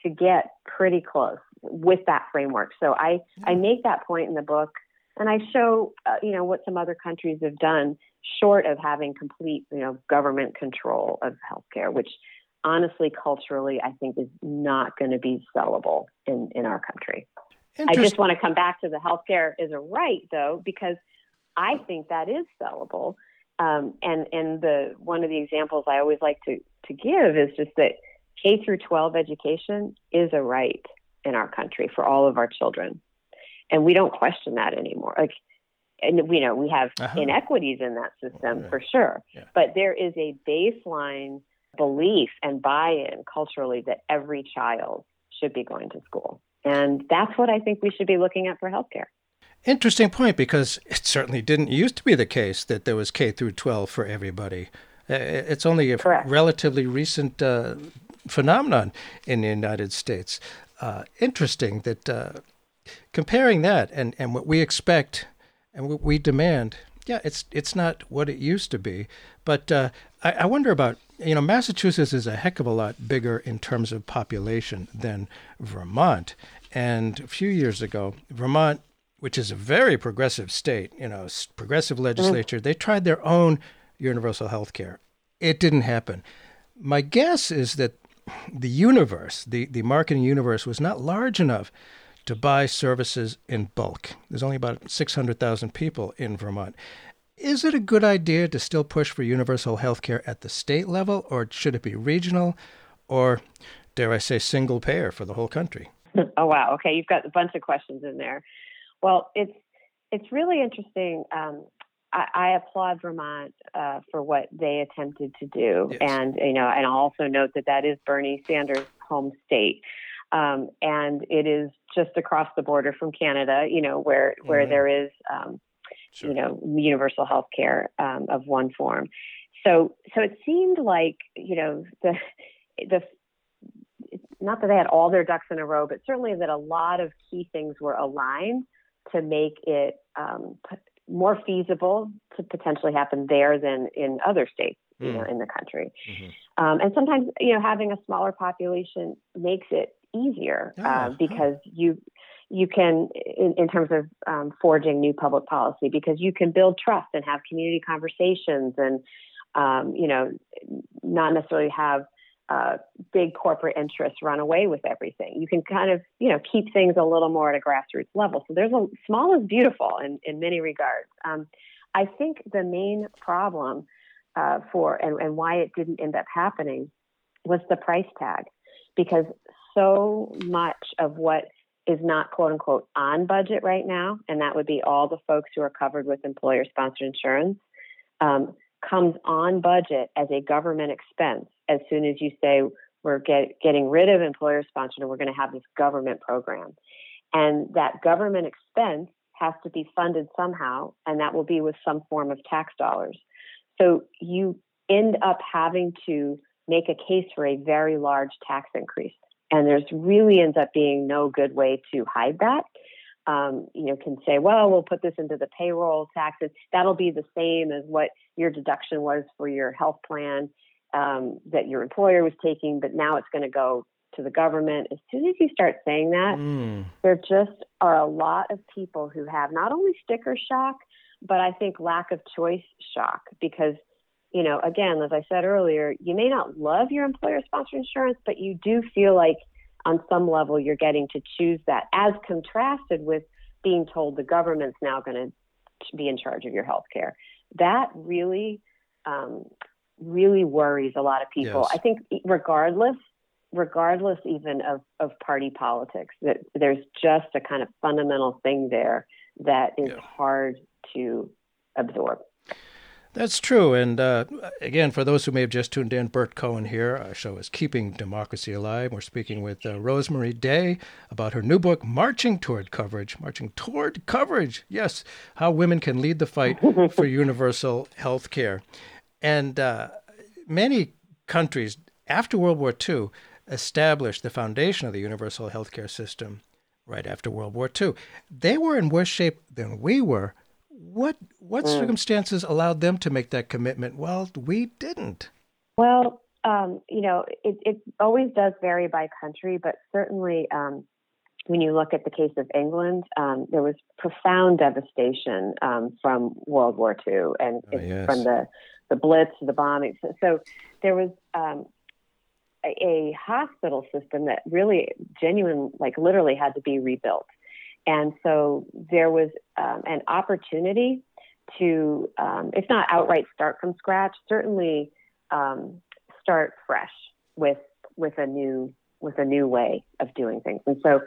[0.03, 2.71] to get pretty close with that framework.
[2.79, 4.71] So I, I make that point in the book
[5.17, 7.97] and I show, uh, you know, what some other countries have done
[8.39, 12.09] short of having complete, you know, government control of healthcare, which
[12.63, 17.27] honestly, culturally, I think is not going to be sellable in, in our country.
[17.77, 20.95] I just want to come back to the healthcare is a right, though, because
[21.57, 23.15] I think that is sellable.
[23.57, 27.55] Um, and and the one of the examples I always like to to give is
[27.55, 27.93] just that
[28.41, 30.85] K through 12 education is a right
[31.23, 32.99] in our country for all of our children,
[33.71, 35.15] and we don't question that anymore.
[35.17, 35.31] Like,
[36.01, 37.19] and we know we have Uh-huh.
[37.21, 39.45] inequities in that system for sure, Yeah.
[39.53, 41.41] but there is a baseline
[41.77, 45.05] belief and buy-in culturally that every child
[45.39, 46.41] should be going to school.
[46.63, 49.05] And that's what I think we should be looking at for healthcare.
[49.65, 53.31] Interesting point because it certainly didn't used to be the case that there was K
[53.31, 54.69] through 12 for everybody.
[55.09, 56.29] Uh, It's only a Correct.
[56.29, 57.75] relatively recent uh,
[58.27, 58.91] phenomenon
[59.25, 60.39] in the United States.
[60.81, 62.29] Uh, interesting that uh,
[63.11, 65.25] comparing that and, and what we expect
[65.73, 69.07] and what we demand, yeah, it's it's not what it used to be.
[69.45, 69.89] But uh,
[70.23, 73.57] I, I wonder about you know Massachusetts is a heck of a lot bigger in
[73.59, 75.27] terms of population than
[75.59, 76.35] Vermont.
[76.71, 78.81] And a few years ago, Vermont,
[79.19, 83.59] which is a very progressive state, you know, progressive legislature, they tried their own
[83.97, 84.99] universal health care.
[85.39, 86.23] It didn't happen.
[86.79, 87.93] My guess is that
[88.51, 91.71] the universe, the, the marketing universe, was not large enough
[92.25, 94.11] to buy services in bulk.
[94.29, 96.75] There's only about 600,000 people in Vermont.
[97.37, 100.87] Is it a good idea to still push for universal health care at the state
[100.87, 102.57] level, or should it be regional,
[103.07, 103.41] or,
[103.93, 105.89] dare I say, single payer for the whole country?
[106.37, 106.73] Oh wow.
[106.75, 108.41] Okay, you've got a bunch of questions in there.
[109.05, 109.51] Well, it's
[110.11, 111.25] it's really interesting.
[111.31, 111.67] Um,
[112.11, 115.99] I, I applaud Vermont uh, for what they attempted to do, Yes.
[116.01, 119.81] and you know, and I'll also note that that is Bernie Sanders' home state,
[120.31, 123.67] um, and it is just across the border from Canada.
[123.69, 124.69] You know, where where Mhm.
[124.69, 125.61] there is um,
[126.09, 126.29] Sure.
[126.31, 129.05] you know universal health care um, of one form.
[129.63, 132.13] So so it seemed like you know the
[132.79, 133.03] the
[134.41, 137.01] not that they had all their ducks in a row, but certainly that a lot
[137.01, 138.65] of key things were aligned
[139.11, 144.79] to make it um, p- more feasible to potentially happen there than in other states,
[144.99, 145.31] you know, Mm.
[145.31, 145.91] in the country.
[146.09, 146.31] Mhm.
[146.57, 152.01] Um, and sometimes, you know, having a smaller population makes it easier uh, because you
[152.49, 156.77] you can, in, in terms of um, forging new public policy, because you can build
[156.77, 158.99] trust and have community conversations and,
[159.55, 160.31] um, you know,
[161.01, 162.05] not necessarily have
[162.49, 162.77] uh,
[163.11, 165.37] big corporate interests run away with everything.
[165.39, 168.43] You can kind of, you know, keep things a little more at a grassroots level.
[168.47, 171.07] So there's a small is beautiful in, in many regards.
[171.27, 171.47] Um,
[171.95, 173.87] I think the main problem
[174.35, 176.91] uh, for and, and why it didn't end up happening
[177.45, 178.45] was the price tag,
[178.95, 179.25] because
[179.73, 181.45] so much of what
[181.87, 185.49] is not quote unquote on budget right now, and that would be all the folks
[185.55, 187.57] who are covered with employer sponsored insurance,
[188.21, 188.55] um,
[188.87, 192.61] comes on budget as a government expense as soon as you say
[193.03, 196.75] we're get, getting rid of employer sponsored and we're going to have this government program.
[197.33, 202.01] And that government expense has to be funded somehow, and that will be with some
[202.09, 203.17] form of tax dollars.
[203.79, 209.13] So you end up having to make a case for a very large tax increase.
[209.51, 212.63] And there's really ends up being no good way to hide that.
[213.27, 216.51] Um, you know, can say, well, we'll put this into the payroll taxes.
[216.71, 220.49] That'll be the same as what your deduction was for your health plan
[220.95, 224.87] um, that your employer was taking, but now it's going to go to the government.
[224.91, 226.85] As soon as you start saying that, Mm.
[227.03, 230.77] there just are a lot of people who have not only sticker shock,
[231.21, 232.63] but I think lack of choice
[232.95, 233.75] shock because,
[234.31, 238.17] you know, again, as I said earlier, you may not love your employer sponsored insurance,
[238.25, 239.37] but you do feel like
[239.85, 243.23] on some level you're getting to choose that as contrasted with
[243.63, 247.15] being told the government's now going to be in charge of your health care.
[247.55, 248.61] That really,
[249.05, 249.45] um,
[249.99, 251.61] really worries a lot of people.
[251.69, 251.71] Yes.
[251.73, 252.95] I think regardless
[253.53, 259.07] regardless even of, of party politics, that there's just a kind of fundamental thing there
[259.45, 259.99] that is Yeah.
[260.01, 260.57] hard
[260.93, 261.29] to
[261.77, 262.19] absorb.
[263.13, 263.73] That's true.
[263.73, 264.25] And uh,
[264.59, 266.97] again, for those who may have just tuned in, Burt Cohen here.
[266.97, 268.91] Our show is Keeping Democracy Alive.
[268.91, 270.77] We're speaking with uh, Rosemarie Day
[271.09, 273.17] about her new book, Marching Toward Coverage.
[273.21, 274.65] Marching Toward Coverage.
[274.67, 275.05] Yes,
[275.35, 276.59] how women can lead the fight
[276.93, 278.61] for universal health care.
[279.25, 279.89] And uh,
[280.47, 280.93] many
[281.27, 283.09] countries after World War II
[283.47, 286.41] established the foundation of the universal health care system
[286.85, 287.93] right after World War II.
[288.29, 290.35] They were in worse shape than we were
[290.95, 291.79] what what mm.
[291.79, 293.95] circumstances allowed them to make that commitment?
[293.95, 295.29] Well, we didn't.
[295.77, 300.85] Well, um, you know, it, it always does vary by country, but certainly um,
[301.47, 306.35] when you look at the case of England, um, there was profound devastation um, from
[306.45, 308.05] World War II and oh, yes.
[308.05, 308.47] from the
[308.89, 309.97] the Blitz, the bombing.
[310.01, 310.39] So, so
[310.81, 311.65] there was um,
[312.63, 317.27] a, a, hospital system that really, genuine, like literally, had to be rebuilt.
[317.87, 321.01] And so there was um, an opportunity
[321.59, 324.91] to, um, if not outright start from scratch, certainly
[325.31, 325.81] um,
[326.21, 326.91] start fresh
[327.35, 327.57] with
[327.95, 330.61] with a new with a new way of doing things.
[330.65, 331.01] And so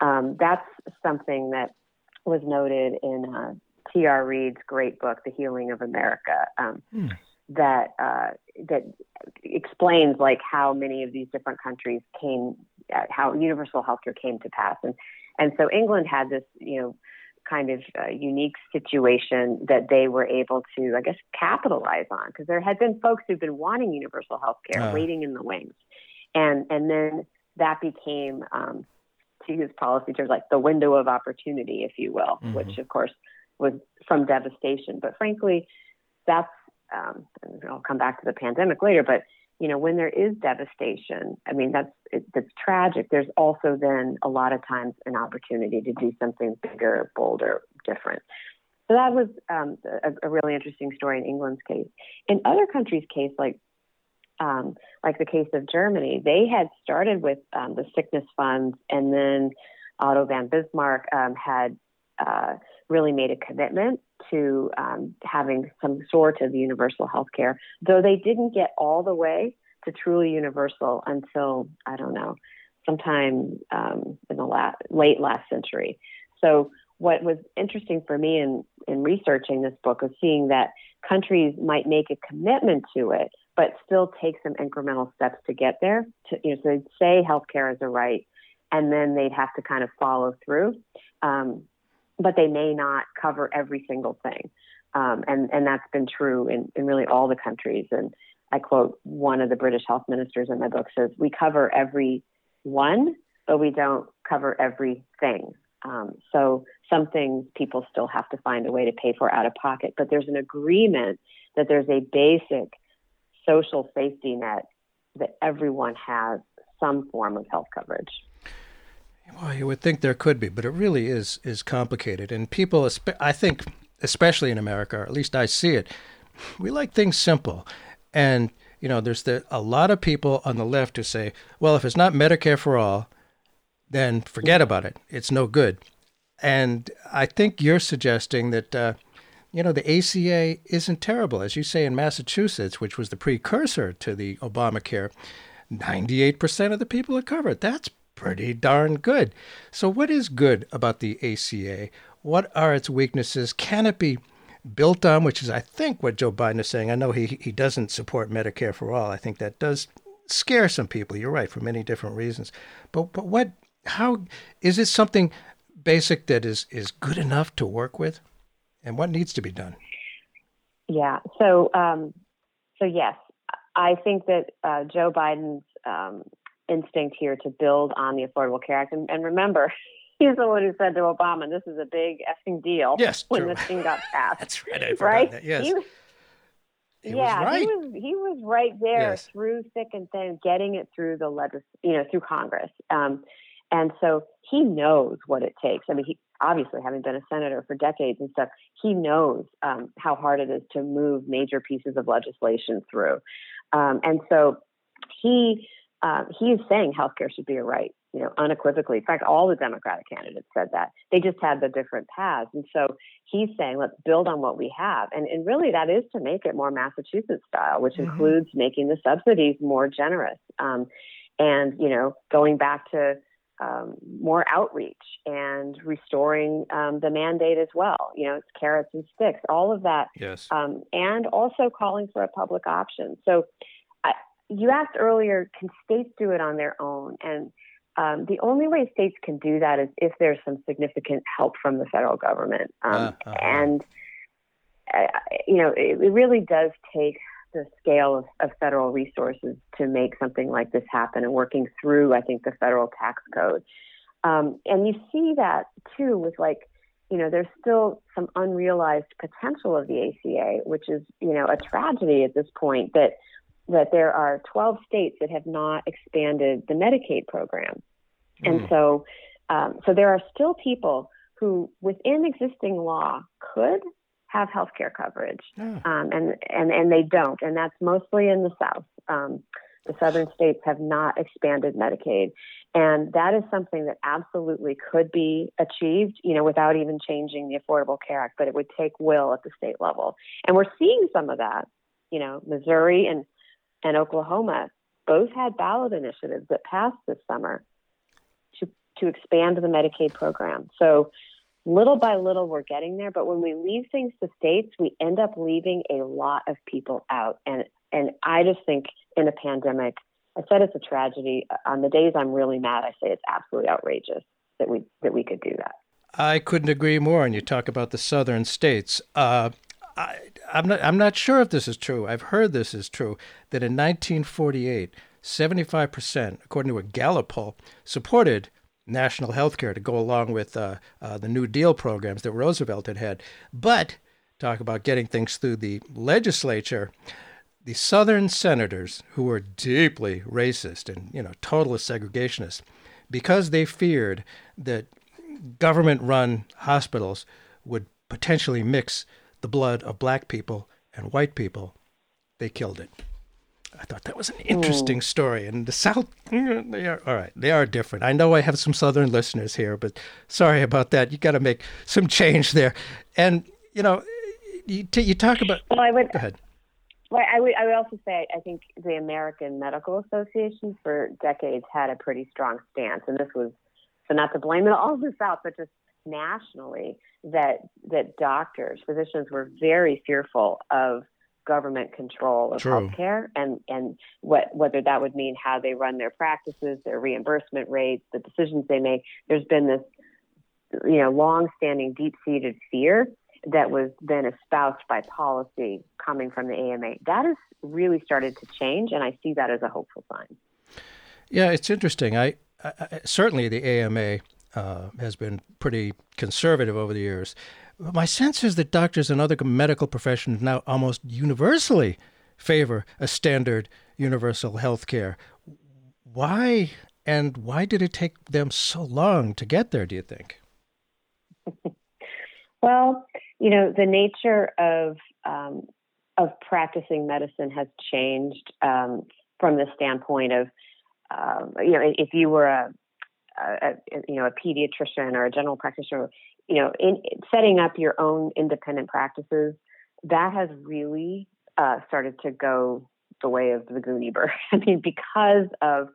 [0.00, 0.66] um, that's
[1.02, 1.70] something that
[2.24, 3.54] was noted in uh,
[3.92, 4.24] T.R.
[4.24, 6.46] Reid's great book, The Healing of America.
[6.58, 7.08] Um, hmm.
[7.50, 8.30] That uh,
[8.68, 8.84] that
[9.42, 12.56] explains like how many of these different countries came,
[12.94, 14.94] uh, how universal healthcare came to pass, and
[15.38, 16.96] and so England had this, you know,
[17.48, 22.46] kind of uh, unique situation that they were able to, I guess, capitalize on because
[22.46, 24.92] there had been folks who've been wanting universal health care uh.
[24.92, 25.74] waiting in the wings.
[26.34, 28.86] And, and then that became, um,
[29.46, 32.54] to use policy terms, like the window of opportunity, if you will, mm-hmm.
[32.54, 33.10] which of course
[33.58, 33.72] was
[34.06, 34.98] from devastation.
[35.00, 35.66] But frankly,
[36.26, 36.48] that's,
[36.94, 37.26] um,
[37.68, 39.22] I'll come back to the pandemic later, but
[39.60, 43.06] you know, when there is devastation, I mean, that's it, that's tragic.
[43.10, 48.22] There's also then a lot of times an opportunity to do something bigger, bolder, different.
[48.88, 51.86] So that was um, a, a, really interesting story in England's case.
[52.28, 53.58] In other countries' case, like
[54.40, 59.12] um, like the case of Germany, they had started with um, the sickness funds, and
[59.12, 59.50] then
[59.98, 61.76] Otto von Bismarck um, had
[62.18, 62.54] uh,
[62.88, 68.16] really made a commitment to um, having some sort of universal health care, though they
[68.16, 72.36] didn't get all the way to truly universal until, I don't know,
[72.86, 75.98] sometime um, in the last, late last century.
[76.40, 80.70] So, what was interesting for me in, in researching this book was seeing that
[81.06, 85.78] countries might make a commitment to it, but still take some incremental steps to get
[85.80, 86.06] there.
[86.30, 88.26] To, you know, so they'd say healthcare is a right,
[88.70, 90.74] and then they'd have to kind of follow through.
[91.20, 91.64] Um,
[92.18, 94.50] but they may not cover every single thing.
[94.94, 97.86] Um, and, and that's been true in, in really all the countries.
[97.90, 98.14] And
[98.52, 102.22] I quote one of the British health ministers in my book says, We cover every
[102.62, 105.52] one, but we don't cover everything.
[105.84, 109.46] Um, so some things people still have to find a way to pay for out
[109.46, 111.20] of pocket, but there's an agreement
[111.56, 112.72] that there's a basic
[113.46, 114.64] social safety net
[115.16, 116.40] that everyone has
[116.80, 118.08] some form of health coverage.
[119.40, 122.30] Well, you would think there could be, but it really is is complicated.
[122.30, 122.88] And people,
[123.20, 123.64] I think,
[124.02, 125.88] especially in America, or at least I see it,
[126.58, 127.66] we like things simple.
[128.12, 128.50] And
[128.84, 131.86] you know, there's the, a lot of people on the left who say, well, if
[131.86, 133.08] it's not Medicare for all,
[133.88, 134.98] then forget about it.
[135.08, 135.78] It's no good.
[136.42, 138.92] And I think you're suggesting that, uh,
[139.52, 141.40] you know, the ACA isn't terrible.
[141.40, 145.10] As you say in Massachusetts, which was the precursor to the Obamacare,
[145.72, 147.62] 98% of the people are covered.
[147.62, 149.34] That's pretty darn good.
[149.70, 151.90] So, what is good about the ACA?
[152.22, 153.52] What are its weaknesses?
[153.52, 154.18] Can it be
[154.74, 156.90] built on, which is, I think, what Joe Biden is saying?
[156.90, 159.10] I know he, he doesn't support Medicare for all.
[159.10, 159.88] I think that does
[160.26, 161.16] scare some people.
[161.16, 162.50] You're right, for many different reasons.
[162.92, 163.52] But, but what,
[163.86, 164.24] how,
[164.62, 165.30] is it something
[165.82, 168.20] basic that is, is good enough to work with?
[168.82, 169.76] And what needs to be done?
[170.88, 171.18] Yeah.
[171.38, 172.14] So, um,
[172.78, 173.16] so yes,
[173.76, 176.22] I think that uh, Joe Biden's um,
[176.68, 178.92] instinct here to build on the Affordable Care Act.
[178.92, 179.72] And, and remember,
[180.18, 183.42] he's the one who said to Obama, "This is a big effing deal." Yes, when
[183.42, 183.54] true.
[183.54, 184.40] this thing got passed.
[184.40, 184.82] That's right.
[184.82, 185.30] I right?
[185.30, 185.44] That.
[185.44, 185.64] Yes.
[185.64, 185.74] He,
[187.02, 187.60] he yeah, was right.
[187.60, 189.26] he was he was right there yes.
[189.26, 192.70] through thick and thin, getting it through the legis, you know, through Congress.
[192.90, 193.24] Um,
[193.70, 195.86] and so he knows what it takes.
[195.90, 198.48] I mean, he obviously having been a senator for decades and stuff,
[198.80, 203.18] he knows um, how hard it is to move major pieces of legislation through.
[203.72, 204.58] Um, and so
[205.22, 205.66] he
[206.04, 208.98] um, he's saying healthcare should be a right, you know, unequivocally.
[208.98, 210.90] In fact, all the Democratic candidates said that.
[211.10, 212.50] They just had the different paths.
[212.52, 215.08] And so he's saying, let's build on what we have.
[215.12, 218.10] And, and really, that is to make it more Massachusetts style, which mm-hmm.
[218.10, 220.38] includes making the subsidies more generous.
[220.58, 220.88] Um,
[221.38, 223.14] and, you know, going back to
[223.62, 224.96] um, more outreach
[225.26, 228.10] and restoring um, the mandate as well.
[228.14, 230.08] You know, it's carrots and sticks, all of that.
[230.16, 230.48] Yes.
[230.50, 233.16] Um, and also calling for a public option.
[233.24, 233.44] So
[234.48, 237.16] you asked earlier, can states do it on their own?
[237.22, 237.52] And
[237.96, 241.78] um, the only way states can do that is if there's some significant help from
[241.78, 242.74] the federal government.
[242.82, 243.36] Um, Uh, uh-huh.
[243.40, 243.84] And,
[244.92, 245.06] uh,
[245.46, 247.18] you know, it, it really does take
[247.52, 252.12] the scale of, of federal resources to make something like this happen and working through,
[252.12, 253.62] I think, the federal tax code.
[254.24, 255.66] Um, and you see that
[255.96, 256.68] too with like,
[257.10, 261.56] you know, there's still some unrealized potential of the ACA, which is, you know, a
[261.56, 263.12] tragedy at this point that
[263.68, 267.82] that there are 12 states that have not expanded the Medicaid program.
[268.44, 268.68] And Mm.
[268.68, 269.04] so,
[269.48, 273.82] um, so there are still people who, within existing law, could
[274.26, 275.78] have health care coverage Yeah.
[275.84, 277.40] um, and, and, and they don't.
[277.40, 278.84] And that's mostly in the South.
[279.08, 279.42] Um,
[279.86, 282.32] the southern states have not expanded Medicaid.
[282.74, 287.58] And that is something that absolutely could be achieved, you know, without even changing the
[287.58, 290.16] Affordable Care Act, but it would take will at the state level.
[290.46, 291.68] And we're seeing some of that.
[292.10, 293.24] You know, Missouri and,
[293.84, 294.68] and Oklahoma
[295.06, 297.62] both had ballot initiatives that passed this summer
[298.58, 298.68] to,
[298.98, 300.68] to expand the Medicaid program.
[300.78, 301.10] So
[301.66, 305.18] little by little we're getting there but when we leave things to states we end
[305.18, 308.84] up leaving a lot of people out and and i just think
[309.16, 309.94] in a pandemic
[310.36, 313.70] i said it's a tragedy on the days i'm really mad i say it's absolutely
[313.70, 314.22] outrageous
[314.58, 315.74] that we that we could do that
[316.16, 317.24] I couldn't agree more.
[317.24, 319.02] And you talk about the southern states.
[319.14, 319.50] Uh,
[319.96, 320.18] I,
[320.52, 320.82] I'm not.
[320.82, 322.06] I'm not sure if this is true.
[322.06, 323.16] I've heard this is true.
[323.50, 328.50] That in 1948, 75 percent, according to a Gallup poll, supported
[328.86, 332.86] national health care to go along with uh, uh, the New Deal programs that Roosevelt
[332.86, 333.22] had had.
[333.52, 333.98] But
[334.38, 336.90] talk about getting things through the legislature.
[337.64, 342.60] The Southern senators, who were deeply racist and you know total segregationists,
[343.10, 344.24] because they feared
[344.58, 344.86] that
[345.58, 347.26] government-run hospitals
[347.64, 349.06] would potentially mix
[349.44, 351.74] the blood of black people and white people,
[352.38, 352.88] they killed it.
[353.78, 355.46] I thought that was an interesting story.
[355.46, 357.30] And the South, mm, they are all right.
[357.36, 358.04] They are different.
[358.04, 361.12] I know I have some Southern listeners here, but sorry about that.
[361.12, 362.72] You got to make some change there.
[363.18, 364.02] And you know,
[364.64, 365.60] you, t- you talk about.
[365.70, 366.36] well i would Go ahead.
[367.10, 371.66] well, I would I would also say I think the American Medical Association for decades
[371.70, 373.50] had a pretty strong stance, and this was
[374.08, 375.70] so not to blame it all on the South, but just
[376.06, 377.58] nationally that
[377.90, 381.04] that doctors, physicians were very fearful of
[381.46, 382.88] government control of True.
[382.88, 387.68] healthcare and and what whether that would mean how they run their practices, their reimbursement
[387.68, 389.02] rates, the decisions they make.
[389.28, 389.82] There's been this
[390.84, 393.08] you know long-standing deep-seated fear
[393.46, 396.94] that was then espoused by policy coming from the AMA.
[397.06, 400.36] That has really started to change, and I see that as a hopeful sign.
[401.30, 402.16] Yeah, it's interesting.
[402.16, 404.18] I, I, I certainly the AMA
[404.54, 407.34] uh, has been pretty conservative over the years.
[407.78, 411.98] My sense is that doctors and other medical professions now almost universally
[412.36, 415.16] favor a standard universal health care.
[416.04, 416.70] Why
[417.06, 420.40] and why did it take them so long to get there, do you think?
[422.64, 423.04] Well,
[423.38, 424.96] you know, the nature of
[425.26, 425.66] um,
[426.16, 429.02] of practicing medicine has changed um,
[429.38, 430.48] from the standpoint of,
[431.10, 432.72] um, you know, if you were a,
[433.40, 436.10] a, a you know a pediatrician or a general practitioner,
[436.48, 439.54] you know, in setting up your own independent practices,
[440.04, 442.88] that has really uh, started to go
[443.22, 444.30] the way of the Goonie bird.
[444.52, 445.88] I mean, because of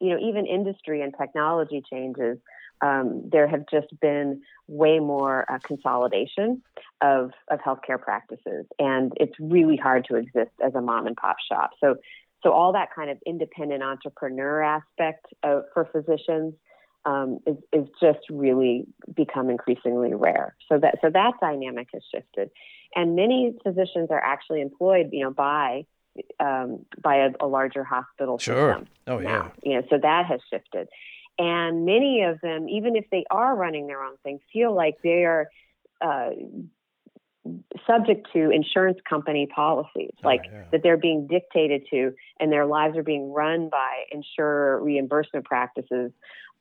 [0.00, 2.38] you know even industry and technology changes,
[2.82, 6.62] um, there have just been way more uh, consolidation
[7.00, 11.36] of of healthcare practices, and it's really hard to exist as a mom and pop
[11.50, 11.70] shop.
[11.82, 11.96] So,
[12.42, 16.54] so all that kind of independent entrepreneur aspect of, for physicians
[17.06, 18.84] um, is is just really
[19.14, 20.56] become increasingly rare.
[20.68, 22.50] So that so that dynamic has shifted,
[22.94, 25.86] and many physicians are actually employed, you know, by
[26.40, 28.72] um, by a, a larger hospital Sure.
[28.74, 29.28] system Oh yeah.
[29.28, 29.52] now.
[29.62, 30.88] You know, so that has shifted.
[31.38, 35.24] And many of them, even if they are running their own thing, feel like they
[35.24, 35.48] are
[36.00, 36.30] uh,
[37.86, 40.64] subject to insurance company policies, like yeah.
[40.72, 46.10] that they're being dictated to, and their lives are being run by insurer reimbursement practices,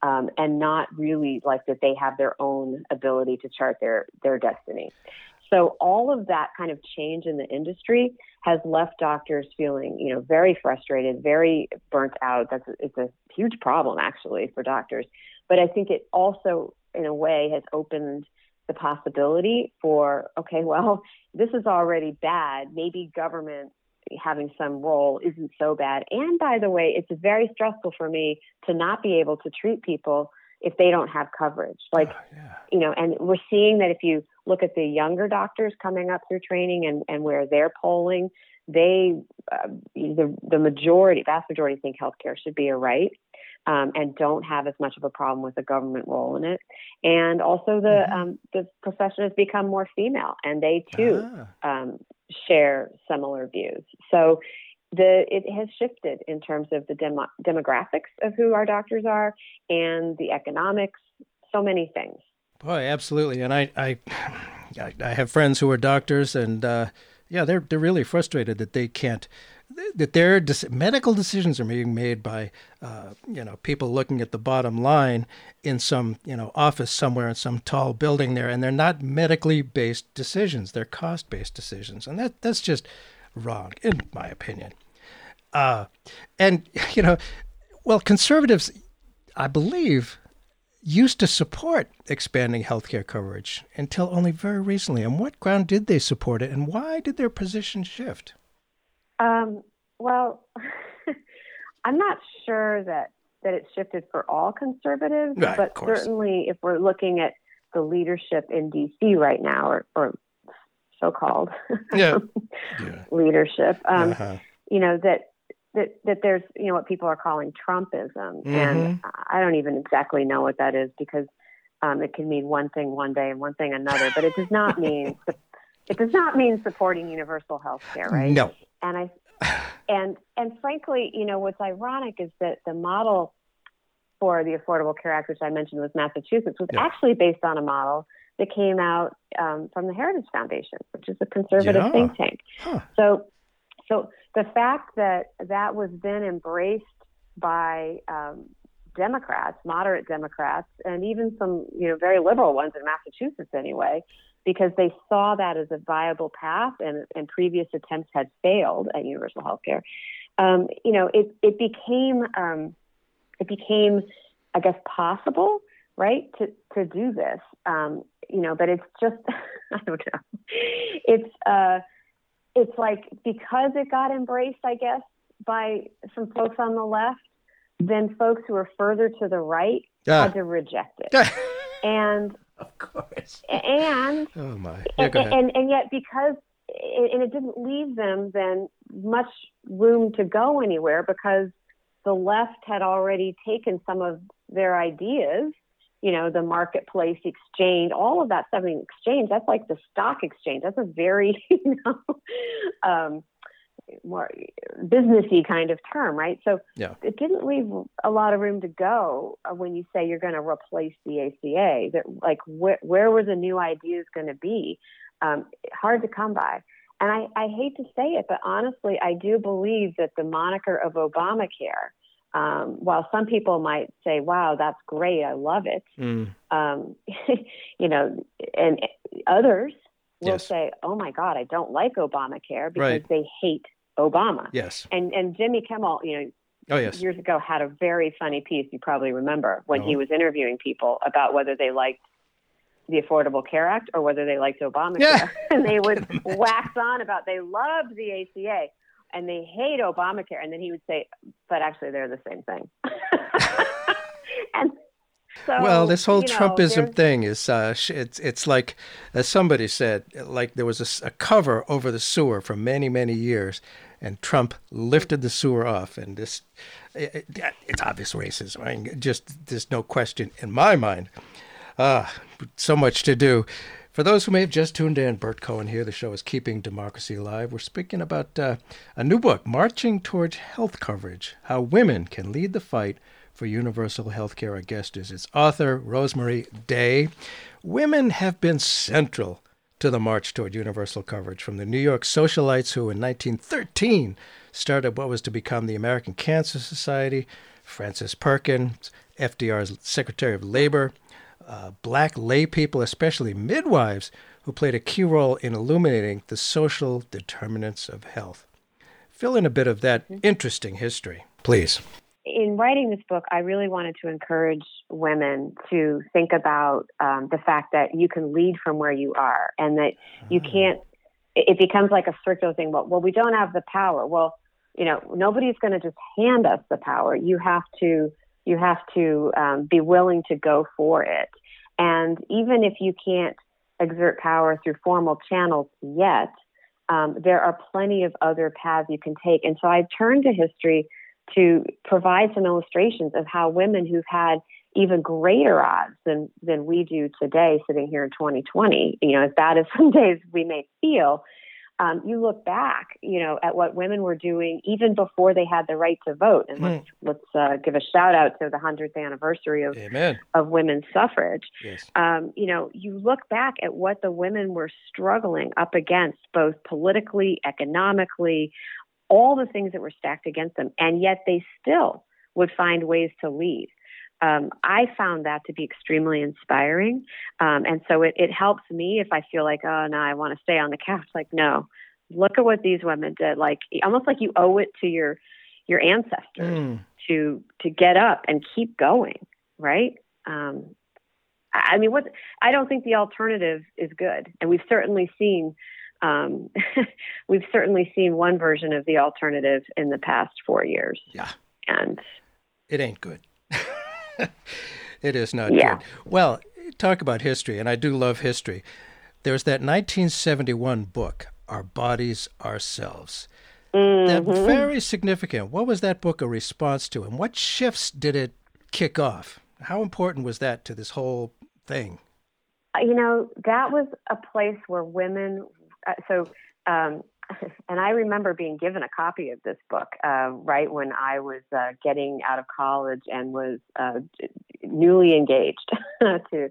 [0.02, 4.38] um, and not really like that they have their own ability to chart their their
[4.38, 4.92] destiny.
[5.52, 10.14] So all of that kind of change in the industry has left doctors feeling, you
[10.14, 12.48] know, very frustrated, very burnt out.
[12.50, 15.06] That's it's a huge problem actually for doctors.
[15.48, 18.26] But I think it also, in a way, has opened
[18.68, 22.74] the possibility for okay, well, this is already bad.
[22.74, 23.72] Maybe government
[24.24, 26.04] having some role isn't so bad.
[26.12, 29.82] And by the way, it's very stressful for me to not be able to treat
[29.82, 30.32] people
[30.62, 31.80] if they don't have coverage.
[31.92, 32.54] Like, Oh, yeah.
[32.72, 36.22] you know, and we're seeing that if you look at the younger doctors coming up
[36.28, 38.30] through training and, and where they're polling,
[38.68, 39.14] they,
[39.52, 43.12] uh, the, the majority, vast majority think healthcare should be a right.
[43.68, 46.62] Um, and don't have as much of a problem with the government role in it,
[47.04, 48.14] and also the Mhm.
[48.14, 51.24] um, the profession has become more female, and they too
[51.64, 51.82] Ah.
[51.82, 51.98] um,
[52.48, 53.84] share similar views.
[54.12, 54.40] So
[54.92, 59.34] the it has shifted in terms of the demo, demographics of who our doctors are
[59.68, 61.00] and the economics,
[61.52, 62.20] so many things.
[62.60, 63.42] Boy, absolutely.
[63.42, 63.98] And I, I,
[64.80, 66.86] I- I have friends who are doctors, and uh,
[67.30, 69.28] yeah, they're they're really frustrated that they can't,
[69.96, 72.52] that their medical decisions are being made by,
[72.82, 75.26] uh, you know, people looking at the bottom line
[75.64, 79.62] in some you know office somewhere in some tall building there, and they're not medically
[79.62, 82.88] based decisions; they're cost based decisions, and that that's just
[83.36, 84.74] wrong, in my opinion.
[85.54, 85.86] Uh,
[86.38, 87.18] and you know,
[87.84, 88.72] well, conservatives,
[89.36, 90.20] I believe
[90.88, 95.04] used to support expanding healthcare coverage until only very recently.
[95.04, 98.34] On what ground did they support it, and why did their position shift?
[99.20, 99.62] Um,
[100.00, 100.46] well,
[101.86, 103.12] I'm not sure that
[103.44, 107.34] that it shifted for all conservatives, Right, but certainly if we're looking at
[107.76, 110.18] the leadership in DC right now, or, or
[111.00, 111.50] so-called
[111.94, 112.18] Yeah.
[112.84, 113.04] Yeah.
[113.12, 114.38] leadership, um, Uh-huh.
[114.72, 115.30] you know that
[115.76, 119.00] that that there's you know what people are calling Trumpism, and
[119.30, 121.28] I don't even exactly know what that is because
[121.82, 124.50] um, it can mean one thing one day and one thing another, but it does
[124.50, 125.16] not mean
[125.88, 128.32] it does not mean supporting universal health care, right?
[128.32, 128.52] No.
[128.82, 129.10] And I
[129.90, 133.34] and and frankly, you know what's ironic is that the model
[134.20, 136.82] for the Affordable Care Act, which I mentioned was Massachusetts, was Yeah.
[136.86, 138.08] actually based on a model
[138.40, 141.92] that came out um, from the Heritage Foundation, which is a conservative Yeah.
[141.92, 142.40] think tank.
[142.60, 142.80] Huh.
[142.96, 143.26] So,
[143.88, 146.84] so the fact that that was then embraced
[147.38, 148.46] by um,
[148.96, 154.02] Democrats, moderate Democrats, and even some you know very liberal ones in Massachusetts anyway,
[154.46, 159.04] because they saw that as a viable path, and, and previous attempts had failed at
[159.04, 159.84] universal health care.
[160.38, 162.76] Um, you know, it it became um,
[163.40, 164.02] it became,
[164.54, 165.60] I guess, possible,
[165.98, 167.40] right, to to do this.
[167.66, 169.16] Um, you know, but it's just
[169.74, 170.40] I don't know.
[171.06, 171.80] It's uh,
[172.56, 175.02] it's like because it got embraced, I guess,
[175.46, 177.20] by some folks on the left,
[177.80, 179.84] then folks who are further to the right
[180.26, 181.28] had to reject it.
[181.84, 183.42] And of course.
[183.50, 184.84] and Oh my.
[184.98, 185.34] Yeah, and, go ahead.
[185.34, 186.36] and and yet because
[186.68, 189.30] and it didn't leave them then much
[189.70, 191.50] room to go anywhere because
[192.06, 195.52] the left had already taken some of their ideas
[196.02, 199.78] you know the marketplace exchange all of that stuff I mean, exchange that's like the
[199.92, 202.00] stock exchange that's a very you know
[202.88, 203.24] um
[204.04, 204.30] more
[204.84, 206.96] businessy kind of term right so Yeah.
[207.04, 207.68] it didn't leave
[208.04, 211.22] a lot of room to go uh, when you say you're going to replace the
[211.22, 211.90] ACA.
[211.94, 214.80] That like where where were the new ideas going to be?
[215.22, 216.62] Um, hard to come by.
[217.00, 220.76] And I, I hate to say it, but honestly, I do believe that the moniker
[220.78, 221.92] of Obamacare,
[222.34, 226.34] um, while some people might say, "Wow, that's great, I love it," Mm.
[226.52, 226.96] um,
[227.80, 228.26] you know,
[228.58, 228.80] and
[229.28, 229.74] others
[230.22, 230.48] will Yes.
[230.48, 233.08] say, "Oh my God, I don't like Obamacare because Right.
[233.10, 233.66] they hate
[233.98, 234.88] Obama." Yes.
[234.92, 236.32] And and Jimmy Kimmel, you know,
[236.72, 237.00] Oh yes.
[237.02, 240.98] years ago had a very funny piece you probably remember when he was interviewing people
[241.06, 242.02] about whether they liked
[242.90, 245.00] the Affordable Care Act or whether they liked Obamacare.
[245.00, 245.28] Yeah.
[245.52, 248.66] and they would wax on about they loved the ACA
[249.14, 250.44] and they hate Obamacare.
[250.44, 251.08] And then he would say,
[251.50, 252.70] but actually they're the same thing.
[254.54, 254.72] and
[255.46, 258.76] so, well, this whole you know, Trumpism there's- thing is uh, it's it's like
[259.14, 263.62] as somebody said, like there was a cover over the sewer for many many years,
[264.02, 266.42] and Trump lifted the sewer off, and this
[266.94, 268.66] it, it- it's obvious racism.
[268.66, 271.10] I mean, just there's no question in my mind.
[271.78, 272.14] Ah,
[272.56, 273.46] so much to do.
[273.92, 275.86] For those who may have just tuned in, Burt Cohen here.
[275.86, 277.52] The show is Keeping Democracy Alive.
[277.54, 278.58] We're speaking about uh,
[278.98, 282.98] a new book, Marching Towards Health Coverage How Women Can Lead the Fight
[283.34, 284.54] for Universal Health Care.
[284.56, 287.08] Our guest is its author, Rosemarie Day.
[287.64, 289.42] Women have been central
[289.80, 294.18] to the march toward universal coverage from the New York socialites who in 1913
[294.52, 297.28] started what was to become the American Cancer Society,
[297.64, 300.94] Frances Perkins, FDR's Secretary of Labor,
[301.48, 304.12] uh, black lay people, especially midwives,
[304.44, 308.46] who played a key role in illuminating the social determinants of health.
[309.10, 311.80] Fill in a bit of that interesting history, please.
[312.26, 317.38] In writing this book, I really wanted to encourage women to think about um, the
[317.38, 319.94] fact that you can lead from where you are and that
[320.30, 320.80] you can't
[321.36, 322.72] it, it becomes like a circular thing.
[322.72, 324.08] Well, well, we don't have the power.
[324.08, 324.36] Well,
[324.78, 327.16] you know, nobody's going to just hand us the power.
[327.16, 328.12] You have to
[328.46, 331.30] you have to um, be willing to go for it.
[331.80, 333.36] And even if you can't
[333.80, 336.32] exert power through formal channels yet,
[336.88, 339.44] um, there are plenty of other paths you can take.
[339.44, 340.88] And so I turned to history
[341.34, 344.40] to provide some illustrations of how women who've had
[344.76, 349.32] even greater odds than than we do today, sitting here in 2020, you know, as
[349.36, 351.24] bad as some days we may feel,
[351.78, 355.66] um, you look back, you know, at what women were doing even before they had
[355.68, 356.46] the right to vote.
[356.48, 357.08] And let's, hmm.
[357.08, 360.18] let's uh, give a shout out to the 100th anniversary of, Amen.
[360.34, 361.44] of women's suffrage.
[361.64, 361.86] Yes.
[361.96, 366.56] Um, you know, you look back at what the women were struggling up against, both
[366.64, 368.54] politically, economically,
[369.10, 372.04] all the things that were stacked against them, and yet they still
[372.34, 373.70] would find ways to lead
[374.22, 377.06] um, I found that to be extremely inspiring.
[377.40, 380.34] Um, and so it, it helps me if I feel like, oh, no, I want
[380.34, 381.08] to stay on the couch.
[381.14, 381.68] Like, no,
[382.10, 383.38] look at what these women did.
[383.38, 385.18] Like, almost like you owe it to your
[385.68, 386.80] your ancestors mm.
[387.08, 389.26] to to get up and keep going,
[389.58, 389.94] right?
[390.26, 390.76] Um,
[391.54, 392.06] I mean, what
[392.42, 395.56] I don't think the alternative is good, and we've certainly seen
[396.02, 396.50] um,
[397.28, 401.00] we've certainly seen one version of the alternative in the past four years.
[401.14, 401.30] Yeah,
[401.68, 402.00] and
[402.70, 403.20] it ain't good.
[405.02, 405.76] it is not yeah.
[405.76, 405.84] good.
[406.06, 406.40] Well,
[406.78, 408.64] talk about history, and I do love history.
[409.24, 413.28] There's that 1971 book, Our Bodies, Ourselves.
[413.74, 414.08] Mm-hmm.
[414.08, 415.52] That very significant.
[415.52, 418.34] What was that book a response to, and what shifts did it
[418.72, 419.40] kick off?
[419.62, 421.34] How important was that to this whole
[421.66, 422.00] thing?
[422.82, 425.46] You know, that was a place where women.
[425.86, 426.26] Uh, so
[426.68, 427.02] um,
[427.70, 431.42] and I remember being given a copy of this book uh, right when I was
[431.56, 434.00] uh, getting out of college and was uh,
[434.64, 435.72] newly engaged
[436.02, 436.50] to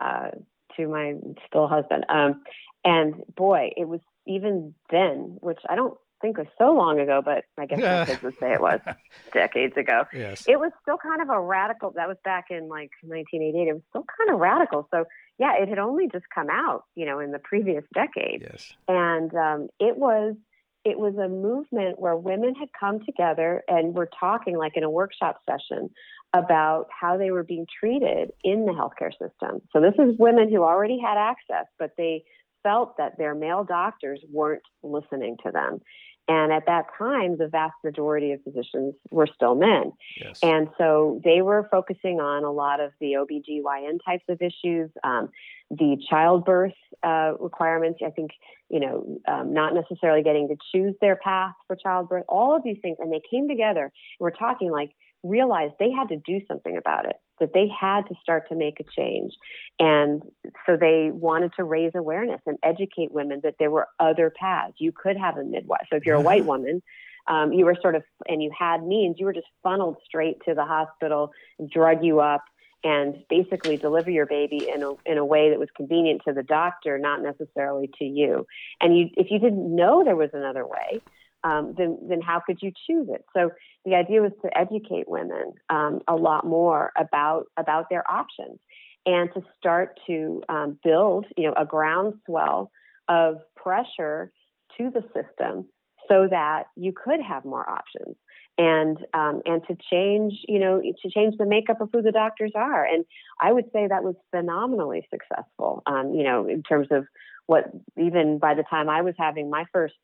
[0.00, 0.30] uh,
[0.76, 1.14] to my
[1.46, 2.04] still husband.
[2.08, 2.42] Um,
[2.84, 7.44] and boy, it was even then, which I don't think was so long ago, but
[7.58, 8.80] I guess my kids would say it was
[9.32, 10.04] decades ago.
[10.12, 10.44] Yes.
[10.48, 11.92] It was still kind of a radical.
[11.92, 13.68] That was back in like 1988.
[13.68, 14.88] It was still kind of radical.
[14.90, 15.04] So
[15.38, 18.42] yeah, it had only just come out, you know, in the previous decade.
[18.42, 18.72] Yes.
[18.88, 20.36] And um, it was
[20.84, 24.90] it was a movement where women had come together and were talking like in a
[24.90, 25.88] workshop session
[26.34, 29.62] about how they were being treated in the healthcare system.
[29.72, 32.24] So this is women who already had access, but they
[32.62, 35.80] felt that their male doctors weren't listening to them.
[36.26, 39.92] And at that time, the vast majority of physicians were still men.
[40.18, 40.40] Yes.
[40.42, 45.28] And so they were focusing on a lot of the OBGYN types of issues, um,
[45.70, 46.72] the childbirth
[47.02, 48.00] uh, requirements.
[48.04, 48.30] I think,
[48.70, 52.78] you know, um, not necessarily getting to choose their path for childbirth, all of these
[52.80, 52.96] things.
[53.00, 54.90] And they came together and we're talking like,
[55.26, 58.80] realized they had to do something about it, that they had to start to make
[58.80, 59.32] a change.
[59.78, 60.22] And
[60.66, 64.74] so they wanted to raise awareness and educate women that there were other paths.
[64.78, 65.86] You could have a midwife.
[65.90, 66.82] So if you're a white woman,
[67.26, 70.54] um, you were sort of, and you had means, you were just funneled straight to
[70.54, 71.32] the hospital,
[71.72, 72.44] drug you up,
[72.84, 76.42] and basically deliver your baby in a, in a way that was convenient to the
[76.42, 78.46] doctor, not necessarily to you.
[78.80, 81.00] And you, if you didn't know there was another way,
[81.44, 83.24] um, then then how could you choose it?
[83.36, 83.50] So
[83.84, 88.58] the idea was to educate women um, a lot more about about their options
[89.06, 92.70] and to start to um, build you know a groundswell
[93.08, 94.32] of pressure
[94.78, 95.66] to the system
[96.08, 98.16] so that you could have more options
[98.56, 102.52] and um, and to change you know to change the makeup of who the doctors
[102.54, 103.04] are and
[103.40, 107.06] I would say that was phenomenally successful um, you know in terms of
[107.46, 107.64] what
[107.98, 109.94] even by the time I was having my first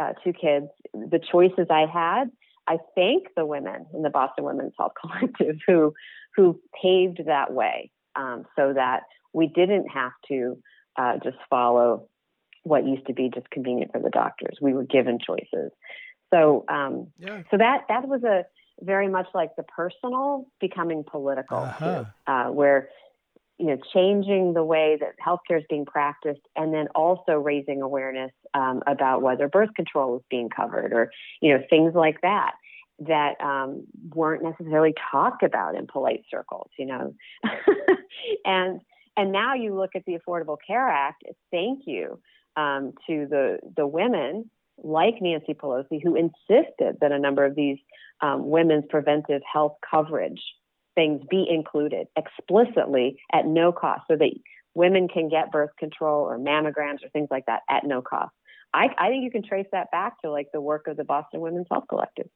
[0.00, 2.30] uh, two kids, the choices I had,
[2.66, 5.94] I thank the women in the Boston Women's Health Collective who
[6.36, 10.58] who paved that way um, so that we didn't have to
[10.96, 12.08] uh, just follow
[12.62, 14.58] what used to be just convenient for the doctors.
[14.60, 15.72] We were given choices.
[16.32, 17.42] So um, yeah.
[17.50, 18.44] so that that was a
[18.80, 22.04] very much like the personal becoming political, uh-huh.
[22.26, 22.88] uh, where
[23.60, 28.32] you know, changing the way that healthcare is being practiced, and then also raising awareness
[28.54, 31.10] um, about whether birth control is being covered, or
[31.42, 32.52] you know, things like that
[33.00, 33.84] that um,
[34.14, 36.70] weren't necessarily talked about in polite circles.
[36.78, 37.14] You know,
[38.46, 38.80] and
[39.16, 41.22] and now you look at the Affordable Care Act.
[41.50, 42.18] Thank you
[42.56, 44.50] um, to the the women
[44.82, 47.76] like Nancy Pelosi who insisted that a number of these
[48.22, 50.40] um, women's preventive health coverage
[51.00, 54.30] things be included explicitly at no cost so that
[54.74, 58.32] women can get birth control or mammograms or things like that at no cost.
[58.74, 61.40] I, I think you can trace that back to like the work of the Boston
[61.40, 62.28] Women's Health Collective.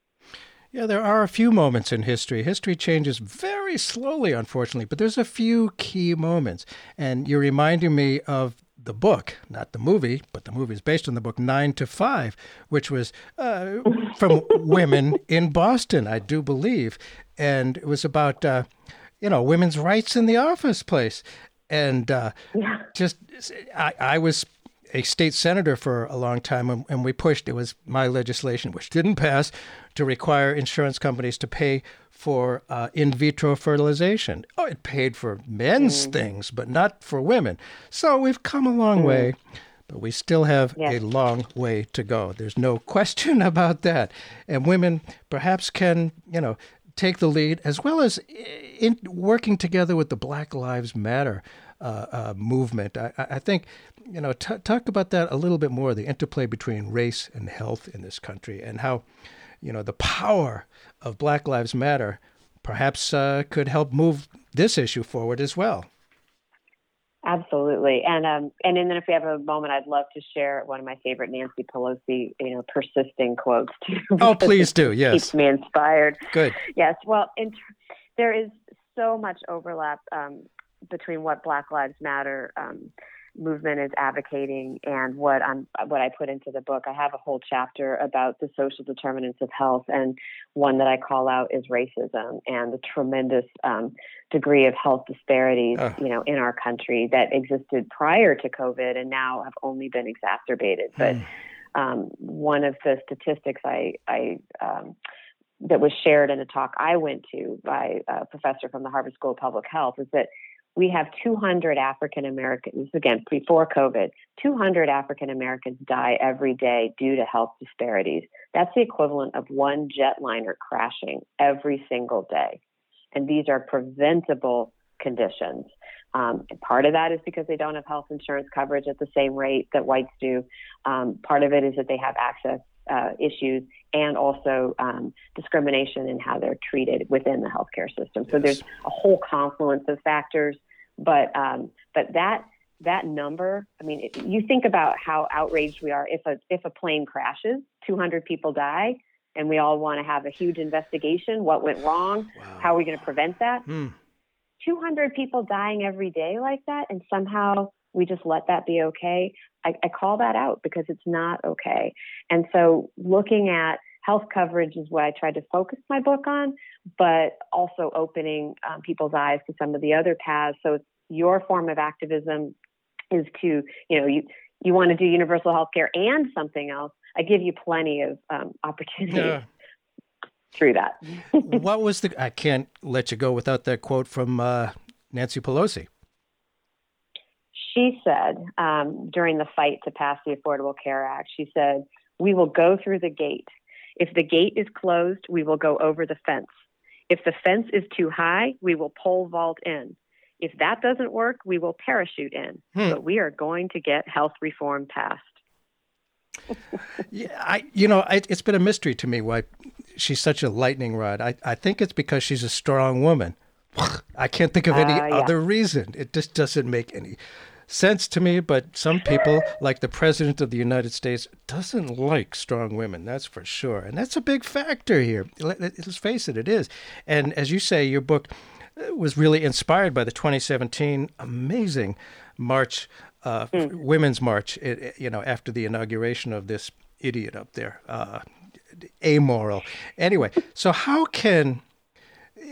[0.73, 2.43] Yeah, there are a few moments in history.
[2.43, 6.67] History changes very slowly, unfortunately, but there's a few key moments.
[6.99, 11.09] And you're reminding me of the book, not the movie, but the movie is based
[11.09, 12.37] on the book Nine to Five,
[12.69, 13.79] which was uh,
[14.17, 16.99] from women in Boston, I do believe,
[17.39, 18.65] and it was about uh,
[19.21, 21.23] you know women's rights in the office place,
[21.71, 22.83] and uh, Yeah.
[22.95, 23.17] just
[23.77, 24.45] I, I was
[24.93, 28.71] a state senator for a long time and, and we pushed it was my legislation
[28.71, 29.51] which didn't pass
[29.97, 31.83] to require insurance companies to pay
[32.13, 34.47] for uh, in vitro fertilization.
[34.57, 37.59] Oh it paid for men's things but not for women.
[37.91, 39.35] So we've come a long way
[39.89, 40.95] but we still have Yes.
[41.03, 42.33] a long way to go.
[42.33, 44.13] There's no question about that.
[44.47, 46.57] And women perhaps can you know
[46.97, 48.19] take the lead as well as
[48.79, 51.43] in working together with the black lives matter
[51.81, 52.97] uh, uh, movement.
[52.97, 53.65] I, I I think
[54.11, 57.49] you know t- talk about that a little bit more the interplay between race and
[57.49, 59.03] health in this country and how
[59.61, 60.67] you know the power
[61.03, 62.21] of black lives matter
[62.63, 65.85] perhaps uh, could help move this issue forward as well
[67.27, 70.79] Absolutely, and um, and then if we have a moment, I'd love to share one
[70.79, 73.97] of my favorite Nancy Pelosi, you know, persisting quotes too.
[74.21, 76.19] oh please do yes keeps me inspired.
[76.33, 77.57] good Yes, well, in tr-
[78.19, 78.51] there is
[78.95, 80.43] so much overlap um,
[80.91, 82.91] between what Black Lives Matter um,
[83.37, 86.85] movement is advocating and what I'm what I put into the book.
[86.87, 90.19] I have a whole chapter about the social determinants of health, and
[90.53, 93.95] one that I call out is racism and the tremendous um,
[94.31, 95.95] degree of health disparities, Ugh.
[95.99, 100.07] you know, in our country that existed prior to COVID and now have only been
[100.07, 100.91] exacerbated.
[100.97, 101.17] But
[101.75, 104.97] um, one of the statistics I, I um,
[105.61, 109.15] that was shared in a talk I went to by a professor from the Harvard
[109.15, 110.29] School of Public Health is that
[110.77, 114.11] we have 200 African Americans, again, before COVID,
[114.43, 118.25] 200 African Americans die every day due to health disparities.
[118.53, 122.61] That's the equivalent of one jetliner crashing every single day.
[123.15, 125.67] And these are preventable conditions.
[126.13, 129.35] Um, part of that is because they don't have health insurance coverage at the same
[129.35, 130.45] rate that whites do.
[130.85, 132.61] Um, part of it is that they have access
[132.91, 133.63] uh, issues
[133.93, 138.25] and also um, discrimination in how they're treated within the healthcare system.
[138.31, 138.43] So Yes.
[138.43, 140.57] there's a whole confluence of factors,
[140.99, 142.45] but um, but that
[142.81, 146.61] that number, I mean, it, you think about how outraged we are if a if
[146.65, 148.97] a plane crashes, 200 people die,
[149.35, 151.45] and we all want to have a huge investigation.
[151.45, 152.27] What went wrong?
[152.37, 152.59] Wow.
[152.63, 153.63] How are we going to prevent that?
[153.65, 153.89] Hmm.
[154.67, 159.33] 200 people dying every day like that, and somehow we just let that be okay.
[159.65, 161.95] I, I call that out because it's not okay.
[162.31, 166.55] And so, looking at health coverage is what I tried to focus my book on,
[166.99, 170.59] but also opening um, people's eyes to some of the other paths.
[170.63, 170.79] So,
[171.09, 172.55] your form of activism
[173.11, 174.23] is to, you know, you
[174.65, 176.93] you want to do universal health care and something else.
[177.17, 179.43] I give you plenty of um, opportunities Yeah.
[180.55, 180.93] through that.
[181.33, 184.71] what was the i can't let you go without that quote from uh,
[185.13, 185.87] nancy pelosi
[187.75, 191.85] she said um, during the fight to pass the Affordable Care Act, she said,
[192.19, 193.49] We will go through the gate.
[193.97, 196.47] If the gate is closed, we will go over the fence.
[197.11, 199.97] If the fence is too high, we will pole vault in.
[200.41, 202.61] If that doesn't work, we will parachute in.
[202.75, 202.91] Hmm.
[202.91, 205.21] But we are going to get health reform passed.
[207.11, 209.45] Yeah, I you know I, it's been a mystery to me why
[209.97, 211.21] she's such a lightning rod.
[211.21, 213.37] I, I think it's because she's a strong woman.
[214.17, 215.17] I can't think of any Uh, yeah.
[215.19, 215.95] other reason.
[215.97, 217.17] It just doesn't make any
[217.75, 218.41] sense to me.
[218.41, 223.05] But some people, like the president of the United States, doesn't like strong women.
[223.05, 225.27] That's for sure, and that's a big factor here.
[225.41, 226.69] Let, let's face it, it is.
[227.07, 228.29] And as you say, your book
[228.81, 231.97] uh, was really inspired by the 2017 amazing
[232.39, 232.89] march,
[233.25, 234.59] uh, women's march.
[234.97, 236.71] You know, after the inauguration of this
[237.01, 238.21] idiot up there, uh,
[239.05, 239.63] amoral.
[239.99, 241.63] Anyway, so how can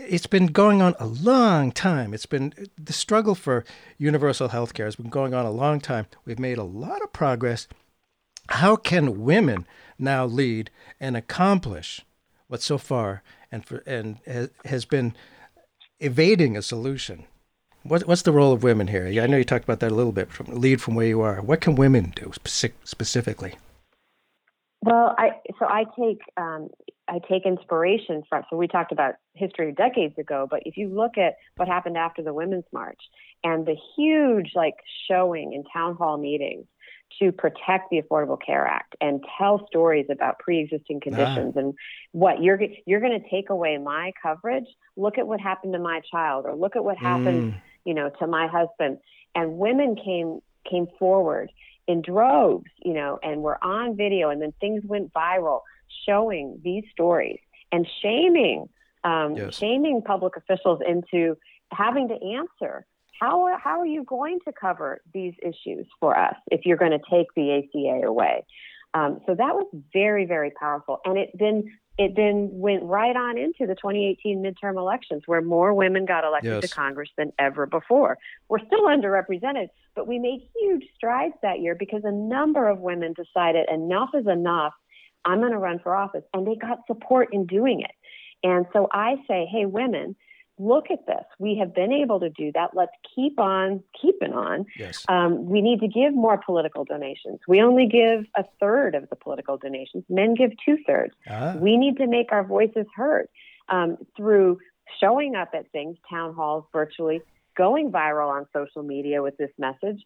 [0.07, 2.13] it's been going on a long time.
[2.13, 3.63] It's been the struggle for
[3.97, 6.07] universal health care has been going on a long time.
[6.25, 7.67] We've made a lot of progress.
[8.49, 9.65] How can women
[9.97, 12.01] now lead and accomplish
[12.47, 14.19] what so far and for and
[14.65, 15.15] has, been
[15.99, 17.25] evading a solution?
[17.83, 19.07] What, what's the role of women here?
[19.07, 20.31] I know you talked about that a little bit.
[20.31, 21.41] From lead from where you are.
[21.41, 22.31] What can women do
[22.83, 23.55] specifically?
[24.85, 25.29] Well, I
[25.59, 26.67] so I take um,
[27.07, 28.43] I take inspiration from.
[28.49, 32.21] So we talked about history decades ago, but if you look at what happened after
[32.21, 32.99] the Women's March
[33.45, 34.75] and the huge like
[35.09, 36.65] showing in town hall meetings
[37.19, 41.75] to protect the Affordable Care Act and tell stories about pre-existing conditions and
[42.11, 44.67] what you're you're going to take away my coverage.
[44.97, 47.55] Look at what happened to my child, or look at what happened,
[47.85, 48.97] you know, to my husband.
[49.33, 51.51] And women came came forward
[51.87, 55.61] in droves, you know, and were on video, and then things went viral
[56.07, 57.39] showing these stories
[57.71, 58.67] and shaming,
[59.03, 59.55] um, Yes.
[59.55, 61.35] shaming public officials into
[61.71, 62.85] having to answer
[63.19, 66.99] how how are you going to cover these issues for us if you're going to
[67.09, 68.43] take the ACA away?
[68.95, 71.63] Um, so that was very very powerful, and it then
[71.97, 76.51] it then went right on into the 2018 midterm elections where more women got elected
[76.53, 76.61] Yes.
[76.63, 78.17] to Congress than ever before.
[78.49, 83.13] We're still underrepresented, but we made huge strides that year because a number of women
[83.13, 84.73] decided enough is enough.
[85.25, 86.23] I'm going to run for office.
[86.33, 87.91] And they got support in doing it.
[88.43, 90.15] And so I say, hey, women,
[90.59, 91.23] look at this.
[91.39, 92.71] We have been able to do that.
[92.73, 94.65] Let's keep on keeping on.
[94.77, 95.05] Yes.
[95.07, 97.39] Um, we need to give more political donations.
[97.47, 100.03] We only give a third of the political donations.
[100.09, 101.13] Men give two thirds.
[101.29, 101.55] Ah.
[101.57, 103.27] We need to make our voices heard
[103.69, 104.59] um, through
[104.99, 107.21] showing up at things, town halls, virtually,
[107.55, 110.01] going viral on social media with this message,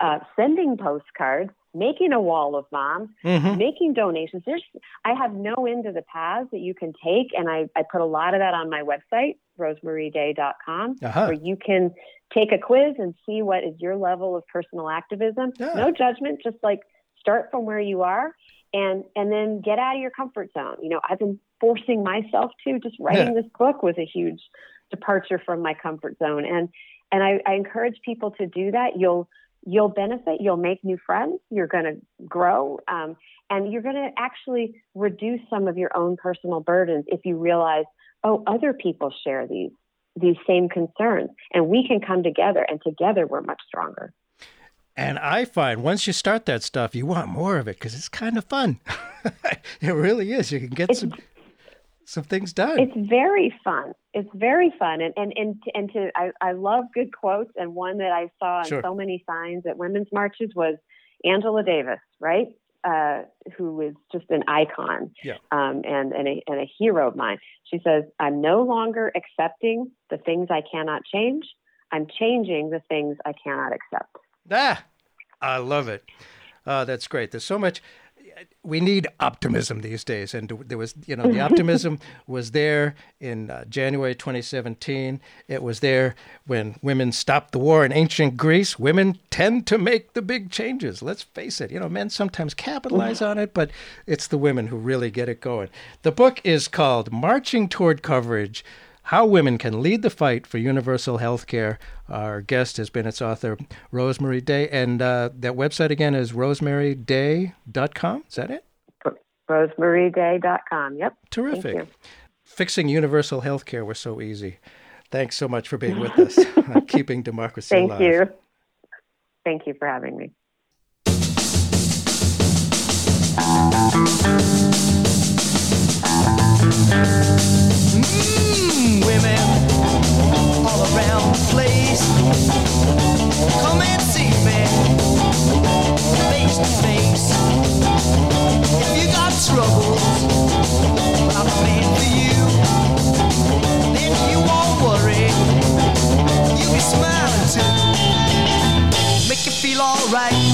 [0.00, 3.58] uh, sending postcards, making a wall of moms, Mhm.
[3.58, 4.42] making donations.
[4.46, 4.64] There's,
[5.04, 8.00] I have no end of the paths that you can take, and I, I put
[8.00, 11.24] a lot of that on my website, rosemarieday.com, Uh-huh.
[11.26, 11.94] where you can
[12.32, 15.52] take a quiz and see what is your level of personal activism.
[15.58, 15.72] Yeah.
[15.74, 16.80] No judgment, just like
[17.18, 18.34] start from where you are
[18.72, 20.76] and and then get out of your comfort zone.
[20.80, 23.42] You know, I've been forcing myself to just writing Yeah.
[23.42, 24.40] this book was a huge
[24.90, 26.44] departure from my comfort zone.
[26.44, 26.68] And
[27.12, 28.90] and I, I encourage people to do that.
[28.96, 29.28] You'll
[29.66, 31.94] you'll benefit, you'll make new friends, you're gonna
[32.26, 33.16] grow, um,
[33.50, 37.84] and you're gonna actually reduce some of your own personal burdens if you realize,
[38.24, 39.70] oh, other people share these
[40.20, 44.12] these same concerns and we can come together and together we're much stronger.
[44.96, 48.08] And I find once you start that stuff, you want more of it because it's
[48.08, 48.80] kind of fun.
[49.80, 50.50] it really is.
[50.52, 51.14] You can get It's- some
[52.10, 52.78] some things done.
[52.78, 53.92] It's very fun.
[54.12, 57.52] It's very fun, and and and to, and to I, I love good quotes.
[57.56, 58.82] And one that I saw on Sure.
[58.82, 60.76] so many signs at women's marches was
[61.24, 62.48] Angela Davis, right?
[62.82, 63.24] Uh,
[63.56, 65.36] who is just an icon Yeah.
[65.52, 67.38] um, and and a, and a hero of mine.
[67.64, 71.44] She says, "I'm no longer accepting the things I cannot change.
[71.92, 74.16] I'm changing the things I cannot accept."
[74.50, 74.84] Ah,
[75.42, 76.04] I love it.
[76.66, 77.30] Uh, that's great.
[77.30, 77.80] There's so much.
[78.62, 83.50] We need optimism these days, and there was, you know, the optimism was there in
[83.50, 85.20] uh, January 2017.
[85.48, 86.14] It was there
[86.46, 88.78] when women stopped the war in ancient Greece.
[88.78, 91.02] Women tend to make the big changes.
[91.02, 91.70] Let's face it.
[91.70, 93.70] You know, men sometimes capitalize on it, but
[94.06, 95.68] it's the women who really get it going.
[96.02, 98.64] The book is called "Marching Toward Coverage."
[99.04, 101.78] How Women Can Lead the Fight for Universal Health Care.
[102.08, 103.56] Our guest has been its author,
[103.92, 104.68] Rosemarie Day.
[104.68, 108.24] And uh, that website again is rosemarieday.com.
[108.28, 108.64] Is that it?
[109.50, 110.96] RosemarieDay.com.
[110.96, 111.14] Yep.
[111.30, 111.74] Terrific.
[111.74, 111.86] you.
[112.44, 114.58] Fixing universal health care was so easy.
[115.10, 116.38] Thanks so much for being with us
[116.86, 118.00] Keeping Democracy Thank Alive.
[118.00, 118.28] you.
[119.44, 120.30] Thank you for having me.
[127.92, 128.49] Mm, women all
[133.62, 134.60] Come and see me
[136.30, 137.26] face to face.
[138.82, 140.02] If you got troubles,
[141.62, 142.36] man for you.
[143.94, 145.28] Then you won't worry.
[146.80, 147.72] Smiling too.
[149.28, 150.49] Make you feel alright.